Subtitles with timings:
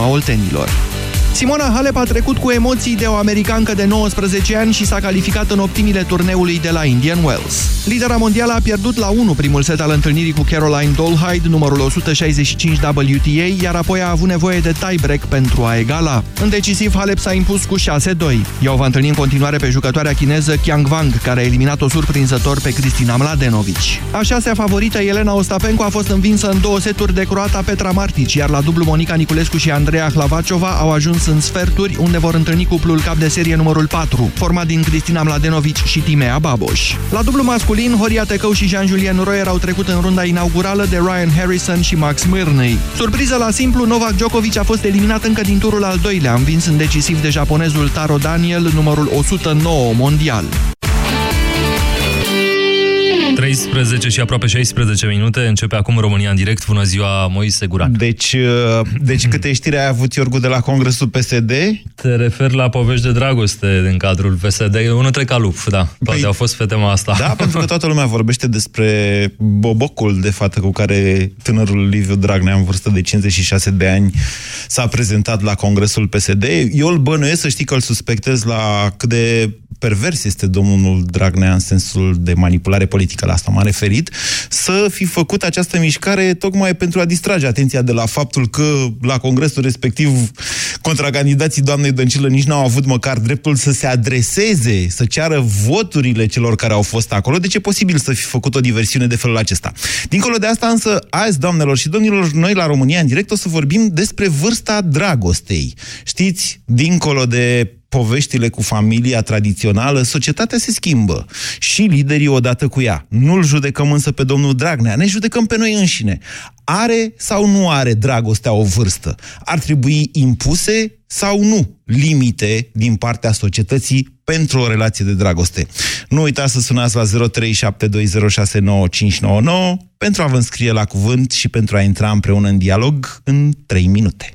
[0.00, 0.99] inima oltenilor.
[1.32, 5.50] Simona Halep a trecut cu emoții de o americancă de 19 ani și s-a calificat
[5.50, 7.68] în optimile turneului de la Indian Wells.
[7.84, 12.78] Lidera mondială a pierdut la 1 primul set al întâlnirii cu Caroline Dolhide, numărul 165
[12.78, 16.24] WTA, iar apoi a avut nevoie de tie-break pentru a egala.
[16.42, 17.82] În decisiv, Halep s-a impus cu 6-2.
[18.62, 22.60] Ea o va întâlni în continuare pe jucătoarea chineză Qiang Wang, care a eliminat-o surprinzător
[22.60, 23.76] pe Cristina Mladenovic.
[24.10, 28.32] A șasea favorită, Elena Ostapenko, a fost învinsă în două seturi de croata Petra Martic,
[28.32, 32.64] iar la dublu Monica Niculescu și Andreea Hlavacova au ajuns în sferturi, unde vor întâlni
[32.64, 36.94] cuplul cap de serie numărul 4, format din Cristina Mladenovic și Timea Baboș.
[37.10, 41.30] La dublu masculin, Horia Tecău și Jean-Julien Royer au trecut în runda inaugurală de Ryan
[41.36, 42.78] Harrison și Max Mirney.
[42.96, 46.76] Surpriză la simplu, Novak Djokovic a fost eliminat încă din turul al doilea, învins în
[46.76, 50.44] decisiv de japonezul Taro Daniel, numărul 109 mondial.
[53.58, 55.40] 13 și aproape 16 minute.
[55.40, 56.66] Începe acum România în direct.
[56.66, 57.94] Bună ziua, Moise Guran.
[57.96, 61.52] Deci, uh, deci câte știri ai avut, Iorgu, de la Congresul PSD?
[61.94, 64.76] Te refer la povești de dragoste din cadrul PSD.
[64.90, 65.78] Unul trec ca lup, da.
[65.78, 67.14] Poate păi, au fost pe tema asta.
[67.18, 72.54] Da, pentru că toată lumea vorbește despre bobocul de fată cu care tânărul Liviu Dragnea,
[72.54, 74.14] în vârstă de 56 de ani,
[74.68, 76.44] s-a prezentat la Congresul PSD.
[76.72, 81.52] Eu îl bănuiesc, să știi că îl suspectez la cât de pervers este domnul Dragnea
[81.52, 84.10] în sensul de manipulare politică, la asta m-am referit,
[84.48, 89.18] să fi făcut această mișcare tocmai pentru a distrage atenția de la faptul că la
[89.18, 90.30] congresul respectiv
[90.80, 96.54] contracandidații doamnei Dăncilă nici n-au avut măcar dreptul să se adreseze, să ceară voturile celor
[96.54, 97.38] care au fost acolo.
[97.38, 99.72] Deci e posibil să fi făcut o diversiune de felul acesta.
[100.08, 103.48] Dincolo de asta însă, azi, doamnelor și domnilor, noi la România în direct o să
[103.48, 105.74] vorbim despre vârsta dragostei.
[106.04, 111.26] Știți, dincolo de poveștile cu familia tradițională, societatea se schimbă
[111.58, 113.06] și liderii odată cu ea.
[113.08, 116.18] Nu-l judecăm însă pe domnul Dragnea, ne judecăm pe noi înșine.
[116.64, 119.14] Are sau nu are dragostea o vârstă?
[119.44, 125.66] Ar trebui impuse sau nu limite din partea societății pentru o relație de dragoste?
[126.08, 127.10] Nu uitați să sunați la 0372069599
[129.96, 133.86] pentru a vă înscrie la cuvânt și pentru a intra împreună în dialog în 3
[133.86, 134.34] minute.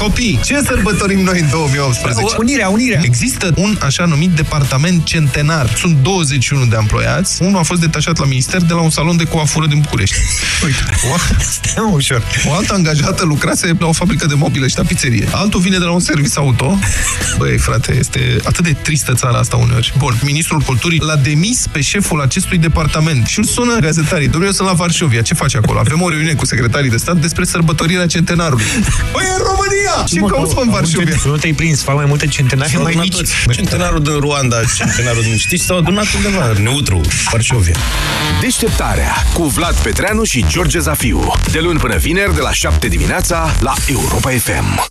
[0.00, 2.36] Copii, ce sărbătorim noi în 2018?
[2.38, 3.00] Unirea, unirea.
[3.02, 5.74] Există un așa numit departament centenar.
[5.76, 7.42] Sunt 21 de emploiați.
[7.42, 10.16] Unul a fost detașat la minister de la un salon de coafură din București.
[10.64, 11.16] Uite, o,
[11.50, 12.22] stai ușor.
[12.48, 15.28] O altă angajată lucrase la o fabrică de mobile și tapiserie.
[15.30, 16.78] Altul vine de la un serviciu auto.
[17.38, 19.92] Băi, frate, este atât de tristă țara asta uneori.
[19.98, 24.28] Bun, ministrul culturii l-a demis pe șeful acestui departament și îl sună gazetarii.
[24.28, 25.22] Domnule, eu sunt la Varșovia.
[25.22, 25.78] Ce face acolo?
[25.78, 28.64] Avem o reuniune cu secretarii de stat despre sărbătorirea centenarului.
[29.12, 29.89] Băi, în România!
[30.06, 31.16] Ce cauți pe Varșovia?
[31.24, 33.16] Nu te-ai prins, fac mai multe centenare mai mici.
[33.52, 35.36] Centenarul din Ruanda, centenarul din...
[35.36, 37.76] Știți, s-au adunat undeva, neutru, Varșovia.
[38.40, 41.32] Deșteptarea cu Vlad Petreanu și George Zafiu.
[41.52, 44.90] De luni până vineri, de la 7 dimineața, la Europa FM.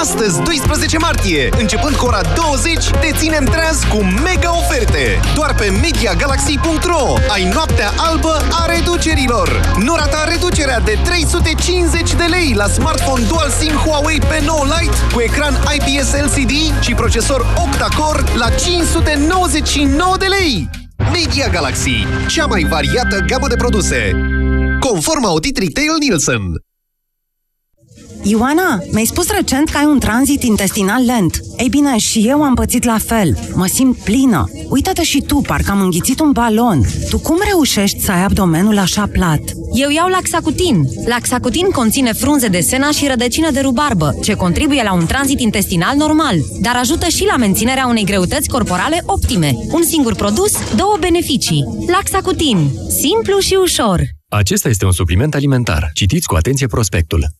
[0.00, 5.20] Astăzi, 12 martie, începând cu ora 20, deținem treaz cu mega oferte.
[5.34, 9.60] Doar pe MediaGalaxy.ro ai noaptea albă a reducerilor.
[9.78, 15.20] Nu rata reducerea de 350 de lei la smartphone Dual SIM Huawei P9 Lite cu
[15.20, 20.70] ecran IPS LCD și procesor octa-core la 599 de lei.
[21.12, 24.10] Media Galaxy, cea mai variată gamă de produse.
[24.78, 26.69] Conform audit Retail Nielsen.
[28.22, 31.40] Ioana, mi-ai spus recent că ai un tranzit intestinal lent.
[31.58, 33.38] Ei bine, și eu am pățit la fel.
[33.54, 34.44] Mă simt plină.
[34.68, 36.84] Uită-te și tu, parcă am înghițit un balon.
[37.10, 39.40] Tu cum reușești să ai abdomenul așa plat?
[39.74, 40.88] Eu iau Laxacutin.
[41.06, 45.96] Laxacutin conține frunze de sena și rădăcină de rubarbă, ce contribuie la un tranzit intestinal
[45.96, 49.54] normal, dar ajută și la menținerea unei greutăți corporale optime.
[49.70, 51.64] Un singur produs, două beneficii.
[51.86, 52.70] Laxacutin.
[52.88, 54.00] Simplu și ușor.
[54.28, 55.90] Acesta este un supliment alimentar.
[55.94, 57.39] Citiți cu atenție prospectul.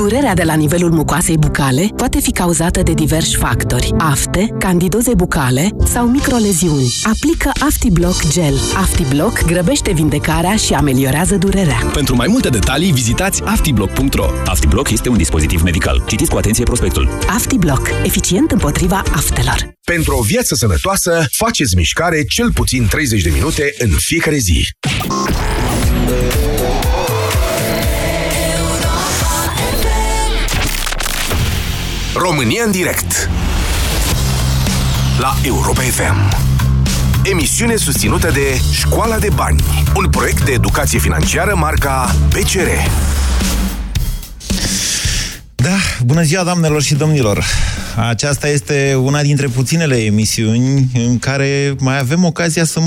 [0.00, 3.92] Durerea de la nivelul mucoasei bucale poate fi cauzată de diversi factori.
[3.98, 6.94] Afte, candidoze bucale sau microleziuni.
[7.02, 8.54] Aplică AftiBlock Gel.
[8.76, 11.78] AftiBlock grăbește vindecarea și ameliorează durerea.
[11.92, 14.26] Pentru mai multe detalii, vizitați aftiblock.ro.
[14.44, 16.04] AftiBlock este un dispozitiv medical.
[16.06, 17.08] Citiți cu atenție prospectul.
[17.26, 17.88] AftiBlock.
[18.04, 19.74] Eficient împotriva aftelor.
[19.84, 24.66] Pentru o viață sănătoasă, faceți mișcare cel puțin 30 de minute în fiecare zi.
[32.22, 33.30] România în direct
[35.18, 36.36] La Europa FM
[37.30, 39.64] Emisiune susținută de Școala de Bani
[39.96, 42.68] Un proiect de educație financiară marca PCR
[45.54, 47.44] Da, bună ziua, doamnelor și domnilor!
[47.96, 52.80] Aceasta este una dintre puținele emisiuni în care mai avem ocazia să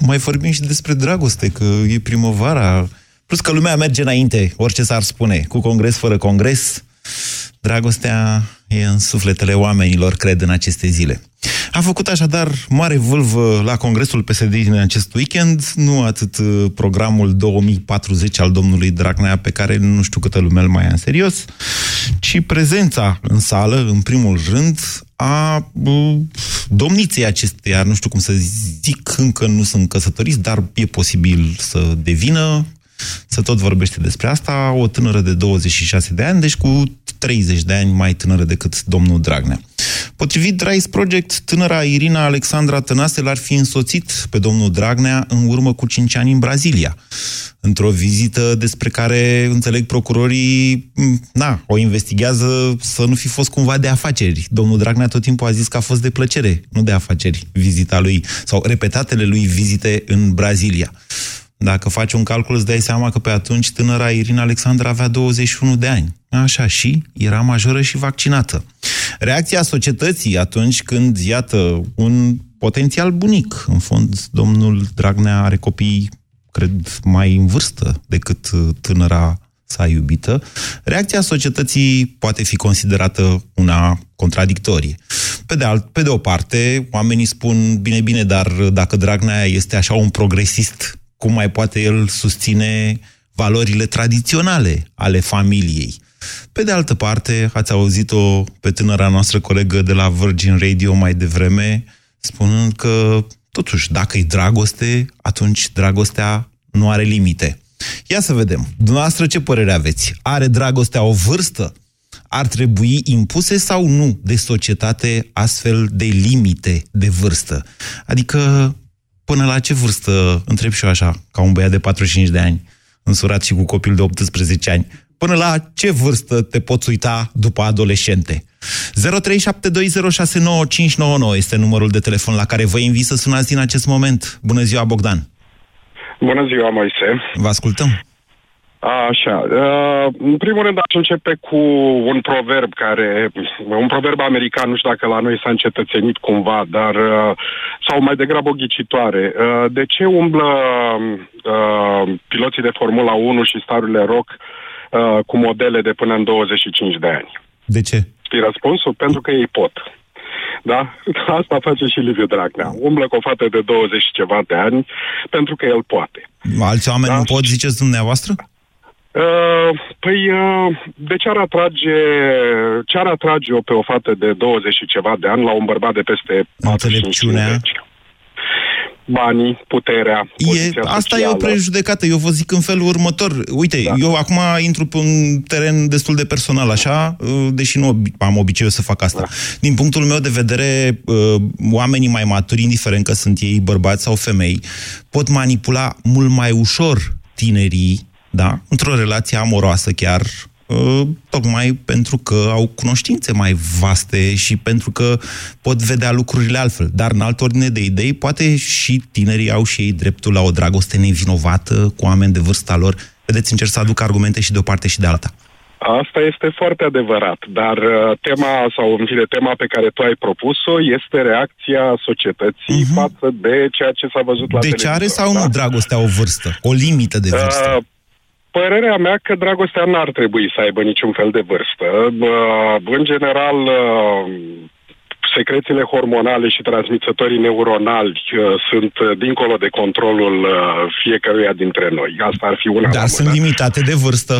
[0.00, 2.88] mai vorbim și despre dragoste, că e primăvara.
[3.26, 6.82] Plus că lumea merge înainte, orice s-ar spune, cu congres fără congres.
[7.60, 11.22] Dragostea e în sufletele oamenilor, cred, în aceste zile.
[11.72, 17.36] A făcut așadar mare vâlvă la Congresul PSD din acest weekend, nu atât uh, programul
[17.36, 21.44] 2040 al domnului Dragnea, pe care nu știu câtă lume îl mai ia în serios,
[22.18, 24.78] ci prezența în sală, în primul rând,
[25.16, 26.16] a uh,
[26.68, 28.32] domniței acesteia, nu știu cum să
[28.82, 32.66] zic, încă nu sunt căsătoriți, dar e posibil să devină,
[33.26, 36.82] să tot vorbește despre asta, o tânără de 26 de ani, deci cu
[37.18, 39.60] 30 de ani mai tânără decât domnul Dragnea.
[40.16, 45.74] Potrivit Rise Project, tânăra Irina Alexandra Tănase l-ar fi însoțit pe domnul Dragnea în urmă
[45.74, 46.96] cu 5 ani în Brazilia,
[47.60, 50.92] într-o vizită despre care, înțeleg, procurorii
[51.32, 54.46] na, o investigează să nu fi fost cumva de afaceri.
[54.50, 57.98] Domnul Dragnea tot timpul a zis că a fost de plăcere, nu de afaceri, vizita
[57.98, 60.92] lui, sau repetatele lui vizite în Brazilia.
[61.58, 65.76] Dacă faci un calcul, îți dai seama că pe atunci tânăra Irina Alexandra avea 21
[65.76, 66.14] de ani.
[66.28, 68.64] Așa și era majoră și vaccinată.
[69.18, 76.08] Reacția societății atunci când, iată, un potențial bunic, în fond, domnul Dragnea are copii,
[76.50, 78.50] cred, mai în vârstă decât
[78.80, 80.42] tânăra sa iubită,
[80.84, 84.96] reacția societății poate fi considerată una contradictorie.
[85.46, 89.76] Pe de, alt, pe de o parte, oamenii spun, bine, bine, dar dacă Dragnea este
[89.76, 93.00] așa un progresist cum mai poate el susține
[93.32, 95.94] valorile tradiționale ale familiei.
[96.52, 101.14] Pe de altă parte, ați auzit-o pe tânăra noastră colegă de la Virgin Radio mai
[101.14, 101.84] devreme,
[102.20, 107.58] spunând că, totuși, dacă e dragoste, atunci dragostea nu are limite.
[108.06, 108.66] Ia să vedem.
[108.76, 110.14] Dumneavoastră ce părere aveți?
[110.22, 111.72] Are dragostea o vârstă?
[112.28, 117.64] Ar trebui impuse sau nu de societate astfel de limite de vârstă?
[118.06, 118.74] Adică
[119.32, 122.68] Până la ce vârstă, întreb și eu așa, ca un băiat de 45 de ani,
[123.02, 124.86] însurat și cu copil de 18 ani,
[125.18, 128.44] până la ce vârstă te poți uita după adolescente?
[131.34, 134.38] 0372069599 este numărul de telefon la care vă invit să sunați din acest moment.
[134.42, 135.28] Bună ziua, Bogdan!
[136.20, 137.20] Bună ziua, Moise!
[137.34, 138.07] Vă ascultăm!
[138.80, 139.36] Așa.
[139.50, 141.56] Uh, în primul rând aș începe cu
[142.10, 143.30] un proverb care,
[143.68, 147.36] un proverb american, nu știu dacă la noi s-a încetățenit cumva, dar, uh,
[147.88, 149.34] sau mai degrabă o ghicitoare.
[149.38, 150.46] Uh, de ce umblă
[152.28, 154.36] piloții de Formula 1 și starurile rock
[155.26, 157.40] cu modele de până în 25 de ani?
[157.64, 158.06] De ce?
[158.22, 158.94] Știi răspunsul?
[158.94, 159.72] Pentru că ei pot.
[160.62, 160.94] Da?
[161.38, 162.70] Asta face și Liviu Dragnea.
[162.78, 164.86] Umblă cu o fată de 20 ceva de ani
[165.30, 166.30] pentru că el poate.
[166.60, 167.16] Alți oameni da?
[167.16, 168.34] nu pot, ziceți dumneavoastră?
[169.18, 171.96] Uh, păi, uh, de ce ar atrage,
[172.86, 175.94] ce ar atrage-o pe o fată de 20 și ceva de ani la un bărbat
[175.94, 177.16] de peste 45
[179.10, 181.22] Banii, puterea, e, Asta socială.
[181.22, 182.06] e o prejudecată.
[182.06, 183.44] Eu vă zic în felul următor.
[183.50, 183.94] Uite, da.
[183.96, 188.72] eu acum intru pe un teren destul de personal, așa, uh, deși nu am obiceiul
[188.72, 189.20] să fac asta.
[189.20, 189.26] Da.
[189.60, 191.00] Din punctul meu de vedere,
[191.72, 194.60] oamenii mai maturi, indiferent că sunt ei bărbați sau femei,
[195.10, 196.98] pot manipula mult mai ușor
[197.34, 198.58] tinerii da?
[198.68, 200.20] într-o relație amoroasă chiar,
[200.66, 205.18] uh, tocmai pentru că au cunoștințe mai vaste și pentru că
[205.62, 206.90] pot vedea lucrurile altfel.
[206.92, 210.50] Dar în altă ordine de idei, poate și tinerii au și ei dreptul la o
[210.50, 212.94] dragoste nevinovată cu oameni de vârsta lor.
[213.24, 215.30] Vedeți, încerc să aduc argumente și de o parte și de alta.
[215.78, 220.16] Asta este foarte adevărat, dar uh, tema, sau în fine, tema pe care tu ai
[220.18, 222.94] propus-o este reacția societății uh-huh.
[222.94, 224.94] față de ceea ce s-a văzut la Deci televizor.
[224.96, 225.48] are sau nu da?
[225.58, 226.48] dragostea o vârstă?
[226.62, 227.74] O limită de vârstă?
[227.76, 227.84] Uh,
[228.50, 231.86] Părerea mea că dragostea n-ar trebui să aibă niciun fel de vârstă.
[232.20, 234.24] Uh, În general, uh,
[235.36, 240.50] secrețiile hormonale și transmițătorii neuronali uh, sunt uh, dincolo de controlul uh,
[241.02, 242.16] fiecăruia dintre noi.
[242.30, 242.88] Asta ar fi una.
[242.88, 243.40] Dar la sunt mână.
[243.40, 244.34] limitate de vârstă.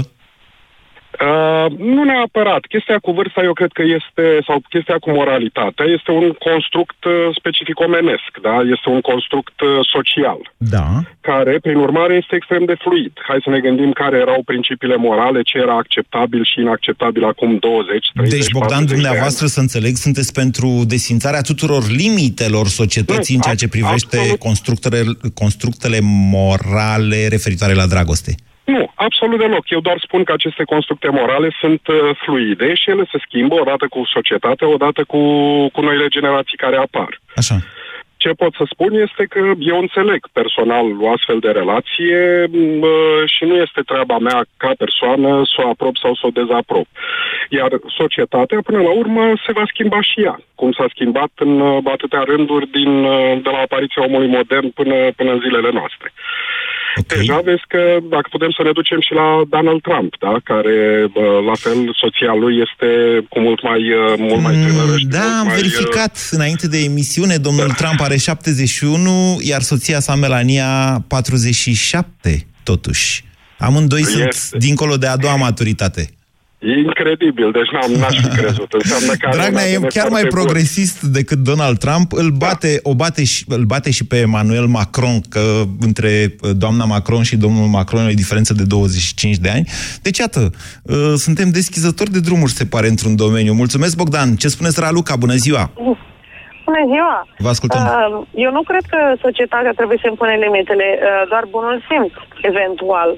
[1.26, 2.62] Uh, nu neapărat.
[2.74, 7.14] Chestia cu vârsta eu cred că este, sau chestia cu moralitatea, este un construct uh,
[7.40, 8.56] specific omenesc, da?
[8.74, 10.40] Este un construct uh, social,
[10.76, 10.88] Da.
[11.28, 13.12] care, prin urmare, este extrem de fluid.
[13.28, 18.10] Hai să ne gândim care erau principiile morale, ce era acceptabil și inacceptabil acum 20,
[18.14, 23.40] 30, Deci, Bogdan, 40 de dumneavoastră, să înțeleg, sunteți pentru desfințarea tuturor limitelor societății Nu,
[23.40, 24.38] în ceea ce ab- privește absolut.
[24.48, 25.00] constructele,
[25.42, 25.98] constructele
[26.36, 28.32] morale referitoare la dragoste.
[28.74, 29.70] Nu, absolut deloc.
[29.70, 33.86] Eu doar spun că aceste constructe morale sunt uh, fluide și ele se schimbă odată
[33.90, 35.20] cu societatea, odată cu,
[35.72, 37.20] cu noile generații care apar.
[37.36, 37.56] Așa.
[38.16, 42.18] Ce pot să spun este că eu înțeleg personal o astfel de relație
[42.50, 46.36] m, uh, și nu este treaba mea ca persoană să o aprob sau să o
[46.40, 46.86] dezaprob.
[47.48, 47.70] Iar
[48.00, 52.22] societatea, până la urmă, se va schimba și ea, cum s-a schimbat în uh, atâtea
[52.26, 56.12] rânduri din, uh, de la apariția omului modern până, până în zilele noastre.
[57.00, 57.18] Okay.
[57.18, 57.82] Deja vezi că
[58.14, 60.34] dacă putem să ne ducem și la Donald Trump, da?
[60.44, 60.76] care
[61.12, 62.88] bă, la fel soția lui este
[63.28, 64.96] cu mult mai, uh, mult mai tânără.
[64.98, 69.62] și Da, mult am mai, uh, verificat înainte de emisiune, domnul Trump are 71, iar
[69.62, 70.68] soția sa, Melania,
[71.08, 73.24] 47, totuși.
[73.58, 74.12] Amândoi Este.
[74.14, 76.10] sunt dincolo de a doua maturitate.
[76.60, 78.72] Incredibil, deci n-am, n-aș fi crezut.
[78.72, 80.44] Înseamnă că are o Dragnea e ADN chiar mai foarte bun.
[80.44, 82.12] progresist decât Donald Trump.
[82.12, 86.84] Îl bate, o bate și, îl bate și pe Emmanuel Macron, că între uh, doamna
[86.84, 89.68] Macron și domnul Macron e o diferență de 25 de ani.
[90.02, 90.50] Deci, iată,
[90.82, 93.52] uh, suntem deschizători de drumuri, se pare, într-un domeniu.
[93.52, 94.36] Mulțumesc, Bogdan.
[94.36, 95.16] Ce spuneți, Raluca?
[95.16, 95.72] Bună ziua!
[96.68, 97.16] Bună ziua!
[97.44, 97.82] Vă ascultăm.
[97.84, 102.12] Uh, eu nu cred că societatea trebuie să impune limitele, uh, doar bunul simț,
[102.50, 103.10] eventual.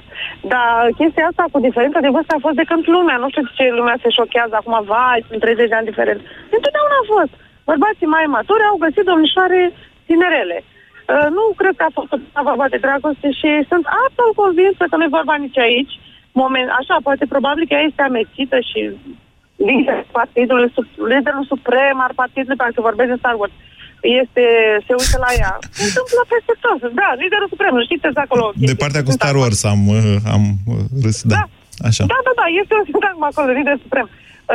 [0.53, 3.53] Dar chestia asta cu diferența de vârstă a fost de când lumea, nu știu de
[3.59, 6.21] ce lumea se șochează acum, vai, sunt 30 de ani diferent.
[6.57, 7.33] Întotdeauna a fost.
[7.71, 9.61] Bărbații mai maturi au găsit domnișoare
[10.09, 10.59] tinerele.
[10.65, 14.97] Uh, nu cred că a fost o vorba de dragoste și sunt absolut convinsă că
[14.97, 15.95] nu e vorba nici aici.
[16.43, 18.81] Moment, așa, poate probabil că ea este amețită și
[19.69, 23.55] liderul partidului, sup- liderul suprem al partidului, parcă vorbesc de Star Wars,
[24.21, 24.45] este,
[24.87, 25.53] se uită la ea.
[25.79, 26.81] Se întâmplă peste tot.
[27.01, 28.45] Da, liderul suprem, nu știți exact acolo.
[28.71, 31.43] De partea cu Star Wars am, uh, am uh, râs, da.
[31.89, 32.05] Așa.
[32.13, 34.07] Da, da, da, este un sintagma acolo, lider suprem.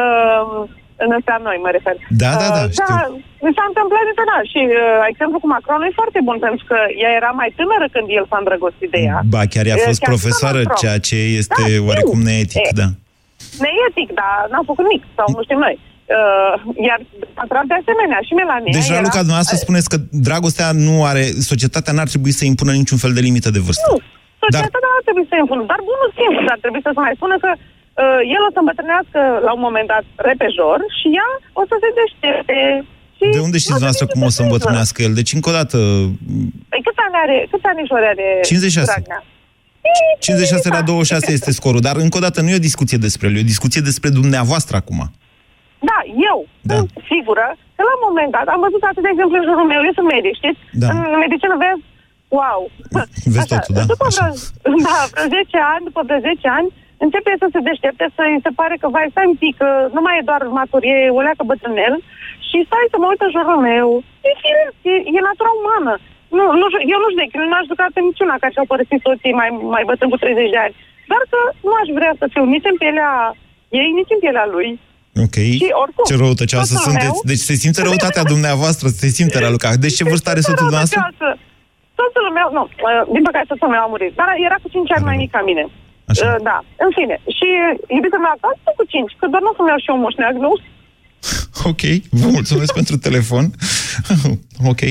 [0.02, 0.58] Uh,
[1.04, 1.96] în ăsta noi, mă refer.
[2.24, 2.96] Da, da, da, Uh, știu.
[2.96, 3.02] da,
[3.46, 4.38] mi s-a întâmplat de da.
[4.52, 8.08] Și uh, exemplu cu Macron e foarte bun, pentru că ea era mai tânără când
[8.18, 9.18] el s-a îndrăgostit de ea.
[9.36, 10.80] Ba, chiar i-a Uh, fost chiar profesoară, Macron.
[10.82, 11.86] ceea ce este Da, știu.
[11.90, 12.88] oarecum neetic, E, da.
[13.64, 15.76] Neetic, dar n-au făcut nimic, sau nu știm noi.
[16.18, 16.54] Uh,
[16.88, 17.00] iar
[17.52, 18.98] Trump de asemenea, și Melania Deci, era...
[19.00, 19.98] Raluca, dumneavoastră spuneți că
[20.30, 23.88] dragostea nu are, societatea n-ar trebui să impună niciun fel de limită de vârstă.
[23.92, 23.98] Nu,
[24.44, 24.98] societatea dar...
[24.98, 28.20] ar trebui să impună, dar bunul simț ar trebui să se mai spună că uh,
[28.36, 32.58] el o să îmbătrânească la un moment dat repejor și ea o să se deștepte.
[33.18, 35.14] Și De unde știți dumneavoastră cum o să îmbătrânească el?
[35.20, 35.78] Deci, încă o dată,
[36.72, 37.80] Păi câți ani are, câți ani
[38.14, 38.86] are 56.
[38.92, 39.22] Dragnea?
[40.20, 43.36] 56 la 26 este scorul, dar încă o dată nu e o discuție despre el,
[43.36, 45.00] e o discuție despre dumneavoastră acum.
[45.90, 46.00] Da,
[46.30, 46.38] eu
[46.70, 46.76] da.
[46.76, 49.82] sunt sigură că la un moment dat am văzut atât de exemplu în jurul meu,
[49.88, 50.60] eu sunt medic, știți?
[50.82, 50.88] Da.
[50.94, 51.84] În medicină vezi,
[52.40, 52.62] wow.
[53.34, 54.30] Vezi totul, da, După vreo,
[54.88, 56.70] da, vreo 10 ani, după vreo 10 ani,
[57.04, 60.02] începe să se deștepte, să îi se pare că, vai, stai un pic, că nu
[60.06, 61.96] mai e doar matur, e o leacă bătrânel
[62.48, 63.88] și stai să mă uit în jurul meu.
[64.30, 65.94] E firesc, e, e natura umană.
[66.38, 69.34] Nu, nu, eu nu știu de când n-aș juca pe niciuna ca și-au părăsit soții
[69.42, 70.76] mai, mai bătrân cu 30 de ani.
[71.12, 73.12] Doar că nu aș vrea să fiu nici în pielea
[73.80, 74.70] ei, nici în pielea lui.
[75.26, 75.38] Ok.
[75.62, 77.16] Și oricum, Ce răutăcioasă soțul sunteți.
[77.18, 79.70] meu- Deci se simte răutatea dumneavoastră, se simte, Raluca.
[79.86, 80.98] Deci ce vârstă are soțul dumneavoastră?
[81.02, 81.28] Răutăcioasă.
[82.00, 85.08] Soțul meu, nu, uh, din păcate soțul meu a murit, dar era cu 5 ani
[85.10, 85.64] mai mic ca mine.
[85.68, 87.16] Uh, da, în fine.
[87.38, 87.48] Și
[87.98, 90.52] iubitul meu a cu 5, că doar nu o să-mi iau și eu moșneag, nu?
[91.72, 91.84] Ok,
[92.22, 93.46] vă mulțumesc pentru telefon.
[94.70, 94.88] Ok, 0372069599.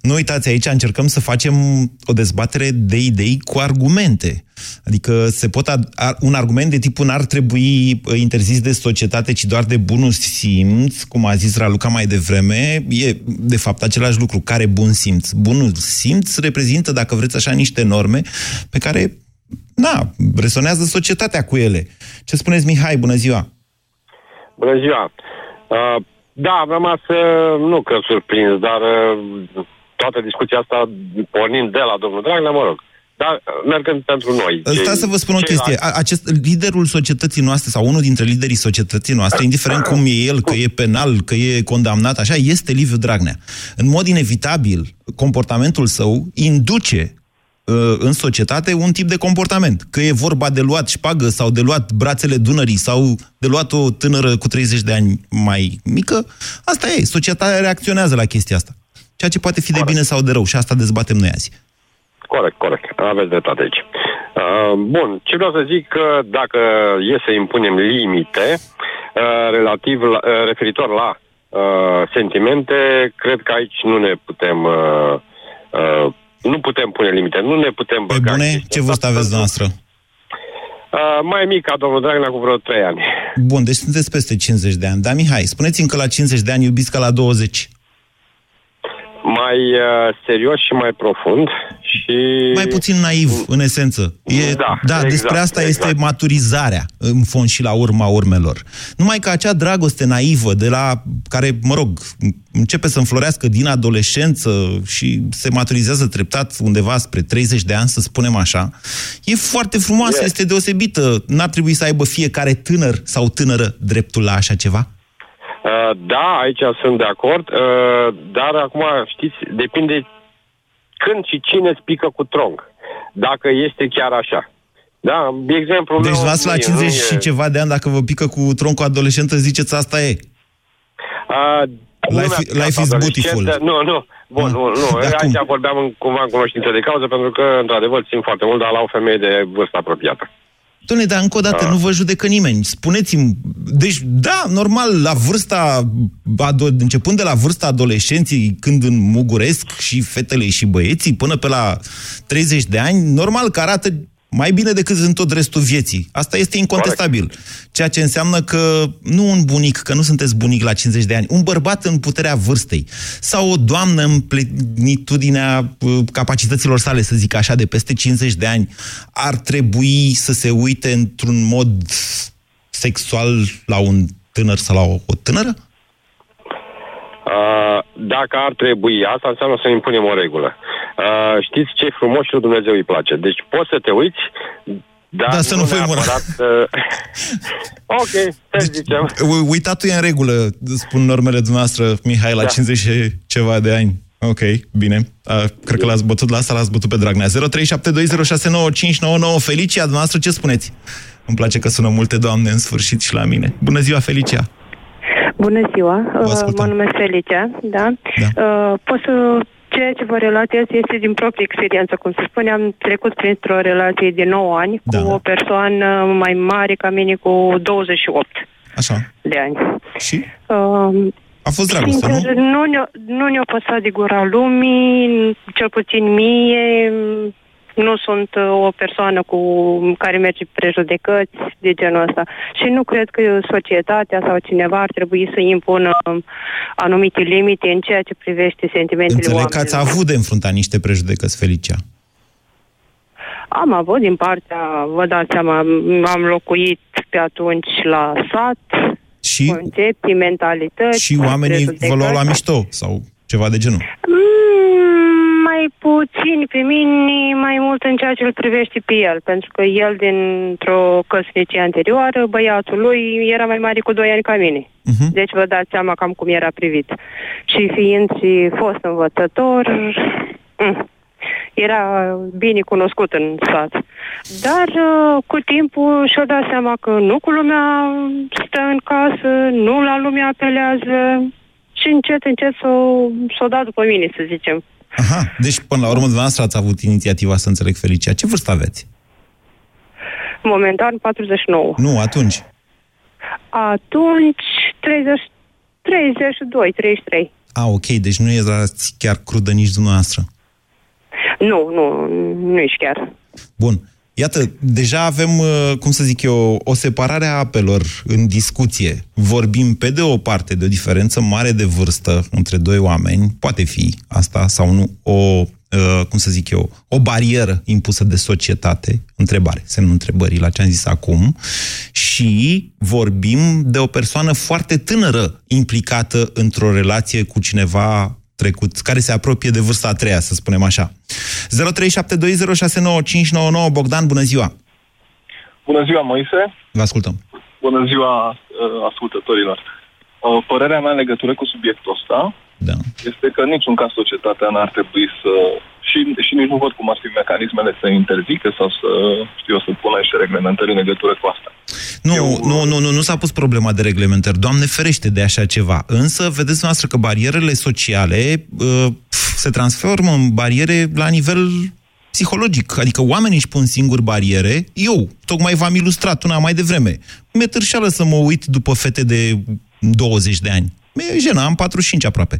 [0.00, 1.54] Nu uitați, aici încercăm să facem
[2.04, 4.44] o dezbatere de idei cu argumente.
[4.84, 9.32] Adică se pot ad- ar- un argument de tipul n-ar trebui uh, interzis de societate,
[9.32, 14.18] ci doar de bunul simț, cum a zis Raluca mai devreme, e de fapt același
[14.18, 14.40] lucru.
[14.40, 15.30] Care bun simț?
[15.30, 18.22] Bunul simț reprezintă, dacă vreți așa, niște norme
[18.70, 19.18] pe care
[19.74, 21.86] na, resonează societatea cu ele.
[22.24, 22.96] Ce spuneți, Mihai?
[22.96, 23.48] Bună ziua!
[24.58, 25.12] Bună ziua!
[25.76, 25.96] Uh,
[26.32, 29.64] da, am rămas, uh, nu că surprins, dar uh,
[29.96, 30.78] toată discuția asta
[31.30, 32.78] pornind de la domnul Dragnea, mă rog.
[33.16, 34.62] Dar uh, mergând pentru noi.
[34.82, 35.76] Stați să vă spun o chestie.
[35.78, 40.40] A- Acest liderul societății noastre, sau unul dintre liderii societății noastre, indiferent cum e el,
[40.42, 43.36] că e penal, că e condamnat, așa, este Liviu Dragnea.
[43.76, 44.80] În mod inevitabil,
[45.16, 47.22] comportamentul său induce uh,
[47.98, 49.82] în societate un tip de comportament.
[49.90, 53.00] Că e vorba de luat șpagă sau de luat brațele Dunării sau
[53.38, 56.26] de luat o tânără cu 30 de ani mai mică,
[56.64, 57.04] asta e.
[57.04, 58.72] Societatea reacționează la chestia asta.
[59.16, 61.50] Ceea ce poate fi de bine sau de rău și asta dezbatem noi azi.
[62.26, 62.98] Corect, corect.
[62.98, 63.84] Aveți dreptate aici.
[64.34, 66.58] Uh, bun, ce vreau să zic că dacă
[67.12, 71.16] e să impunem limite uh, relativ la, uh, referitor la
[71.48, 75.14] uh, sentimente, cred că aici nu ne putem uh,
[75.70, 76.12] uh,
[76.52, 78.30] nu putem pune limite, nu ne putem Pe băga.
[78.32, 79.64] în bune, chestia ce asta, vârstă aveți pentru- noastră?
[80.92, 83.00] Uh, mai mic ca domnul Dragnea cu vreo 3 ani.
[83.36, 85.02] Bun, deci sunteți peste 50 de ani.
[85.02, 87.68] Dar, Mihai, spuneți-mi că la 50 de ani iubiți ca la 20.
[89.22, 91.48] Mai uh, serios și mai profund
[92.02, 92.50] și...
[92.54, 94.14] Mai puțin naiv, în esență.
[94.24, 95.84] E, Da, da exact, despre asta exact.
[95.84, 98.62] este maturizarea, în fond și la urma urmelor.
[98.96, 101.98] Numai că acea dragoste naivă, de la care, mă rog,
[102.52, 108.00] începe să înflorească din adolescență și se maturizează treptat undeva spre 30 de ani, să
[108.00, 108.70] spunem așa,
[109.24, 110.26] e foarte frumoasă, Yes.
[110.26, 111.24] este deosebită.
[111.26, 114.88] N-ar trebui să aibă fiecare tânăr sau tânără dreptul la așa ceva?
[115.64, 118.82] Uh, da, aici sunt de acord, uh, dar acum,
[119.14, 120.06] știți, depinde
[121.04, 122.58] când și cine îți pică cu tronc.
[123.12, 124.50] Dacă este chiar așa.
[125.00, 126.00] Da, de exemplu...
[126.00, 128.00] Deci, meu, v-ați la nu e- 50 nu e- și ceva de ani, dacă vă
[128.10, 130.10] pică cu troncul adolescentă, ziceți asta e.
[131.28, 131.62] Uh,
[132.08, 133.56] Life, life is beautiful.
[133.60, 134.06] Nu, nu.
[134.28, 134.88] Bun, nu, nu.
[135.00, 135.46] Dar Aici cum?
[135.46, 138.80] vorbeam în, cumva în cunoștință de cauză, pentru că, într-adevăr, țin foarte mult, dar la
[138.80, 140.30] o femeie de vârstă apropiată.
[140.86, 142.64] Dom'le, dar încă o dată, nu vă judecă nimeni.
[142.64, 145.90] Spuneți-mi, deci, da, normal, la vârsta,
[146.38, 151.78] ado- începând de la vârsta adolescenții, când înmuguresc și fetele și băieții, până pe la
[152.26, 153.92] 30 de ani, normal că arată
[154.36, 156.08] mai bine decât în tot restul vieții.
[156.12, 157.32] Asta este incontestabil.
[157.72, 161.26] Ceea ce înseamnă că nu un bunic, că nu sunteți bunic la 50 de ani,
[161.28, 162.86] un bărbat în puterea vârstei
[163.20, 168.46] sau o doamnă în plenitudinea uh, capacităților sale, să zic așa, de peste 50 de
[168.46, 168.74] ani,
[169.12, 171.90] ar trebui să se uite într-un mod
[172.70, 175.56] sexual la un tânăr sau la o, o tânără?
[177.32, 177.78] Uh,
[178.14, 180.48] dacă ar trebui, asta înseamnă să impunem o regulă.
[180.56, 183.14] Uh, știți ce e frumos și lui Dumnezeu îi place.
[183.26, 184.22] Deci poți să te uiți,
[185.08, 186.24] dar Da, să nu fii neapărat...
[186.38, 186.64] Uh...
[188.02, 188.14] ok,
[188.50, 189.02] să zicem.
[189.32, 190.34] U- Uitatul e în regulă,
[190.84, 192.48] spun normele dumneavoastră, Mihai, la Da.
[192.48, 194.02] 50 și ceva de ani.
[194.18, 194.40] Ok,
[194.72, 194.98] bine.
[195.24, 197.26] Uh, cred că l-ați bătut la asta, l-ați bătut pe Dragnea.
[197.26, 197.30] 0372069599.
[199.38, 200.72] Felicia, dumneavoastră ce spuneți?
[201.26, 203.54] Îmi place că sună multe doamne în sfârșit și la mine.
[203.58, 204.48] Bună ziua, Felicia!
[205.46, 206.64] Bună ziua, uh, ascultăm.
[206.66, 207.86] mă numesc Felicia, da.
[207.88, 209.12] Uh, Pot să...
[209.68, 211.96] Ceea ce vă relatez este din proprie experiență.
[211.96, 215.14] Cum se spune, am trecut printr-o relație de 9 ani cu Da.
[215.14, 215.86] o persoană
[216.18, 218.26] mai mare ca mine cu 28
[218.76, 218.94] Așa.
[219.22, 219.76] de ani.
[219.98, 220.24] Și?
[220.46, 222.12] Uh, A fost dragoste, nu?
[222.12, 226.92] Sincer, nu ne-a, nu ne-a păsat de gura lumii, cel puțin mie.
[227.74, 229.38] Nu sunt uh, o persoană cu
[229.98, 232.22] care merge prejudecăți de genul ăsta.
[232.54, 236.24] Și nu cred că societatea sau cineva ar trebui să impună um,
[236.74, 239.80] anumite limite în ceea ce privește sentimentele Înțeleg că oamenilor.
[239.82, 241.74] ați avut de înfruntat niște prejudecăți, Felicia.
[243.48, 245.58] Am avut din partea, vă dați seama,
[246.14, 251.96] am locuit pe atunci la sat, Și, concepții, mentalități, și oamenii vă prejudecăți.
[251.96, 253.78] luau la mișto sau ceva de genul.
[254.08, 255.03] Mm,
[255.48, 259.62] mai puțin pe mine, mai mult în ceea ce îl privește pe el, pentru că
[259.62, 264.60] el dintr-o căsnicie anterioară, băiatul lui era mai mare cu 2 ani ca mine.
[264.60, 265.08] Uh-huh.
[265.12, 266.88] Deci vă dați seama cam cum era privit.
[267.44, 269.62] Și fiind și fost învățător,
[270.58, 270.88] mm,
[271.54, 271.82] era
[272.38, 273.72] bine cunoscut în sat.
[274.46, 277.64] Dar uh, cu timpul și-a dat seama că nu cu lumea
[278.46, 280.98] stă în casă, nu la lumea apelează
[281.72, 283.06] și încet, încet s-o,
[283.38, 284.62] s-o dat după mine, să zicem.
[284.96, 288.12] Aha, deci până la urmă dumneavoastră ați avut inițiativa să înțeleg Felicia.
[288.12, 288.86] Ce vârstă aveți?
[290.42, 291.74] Momentan 49.
[291.76, 292.42] Nu, atunci.
[293.48, 294.44] Atunci
[294.80, 295.20] 30,
[295.82, 297.32] 32, 33.
[297.52, 300.22] A, ok, deci nu erați chiar crudă nici dumneavoastră.
[301.38, 303.12] Nu, nu, nu ești chiar.
[303.56, 303.74] Bun.
[304.14, 309.04] Iată, deja avem, uh, cum să zic eu, o separare a apelor în discuție.
[309.14, 313.64] Vorbim pe de o parte de o diferență mare de vârstă între doi oameni, poate
[313.64, 319.02] fi asta sau nu o uh, cum să zic eu, o barieră impusă de societate,
[319.16, 321.36] întrebare, semnul întrebării la ce am zis acum,
[321.92, 329.12] și vorbim de o persoană foarte tânără implicată într-o relație cu cineva trecut, care se
[329.12, 330.88] apropie de vârsta a treia, să spunem așa.
[330.88, 330.92] 0372069599
[333.72, 334.52] Bogdan, bună ziua!
[335.64, 336.54] Bună ziua, Moise!
[336.72, 337.14] Vă ascultăm!
[337.60, 338.36] Bună ziua, uh,
[338.90, 339.82] ascultătorilor!
[340.20, 342.34] Uh, Părerea mea în legătură cu subiectul ăsta
[342.70, 342.76] da.
[343.10, 345.32] este că în niciun caz societatea n-ar trebui să...
[345.90, 348.90] Și, și nici nu văd cum ar fi mecanismele să interzică sau să,
[349.40, 351.50] știu eu, să pună niște reglementări în legătură cu asta.
[352.10, 352.14] Nu,
[352.50, 354.38] nu, nu, nu, nu s-a pus problema de reglementări.
[354.38, 355.78] Doamne ferește de așa ceva.
[355.86, 358.86] Însă, vedeți noastră că barierele sociale uh,
[359.42, 361.48] se transformă în bariere la nivel
[362.10, 362.78] psihologic.
[362.78, 364.66] Adică oamenii își pun singuri bariere.
[364.72, 366.98] Eu, tocmai v-am ilustrat una mai devreme.
[367.32, 369.38] Mi-e târșeală să mă uit după fete de
[369.78, 370.72] 20 de ani.
[370.92, 372.38] Mi-e jenă, am 45 aproape.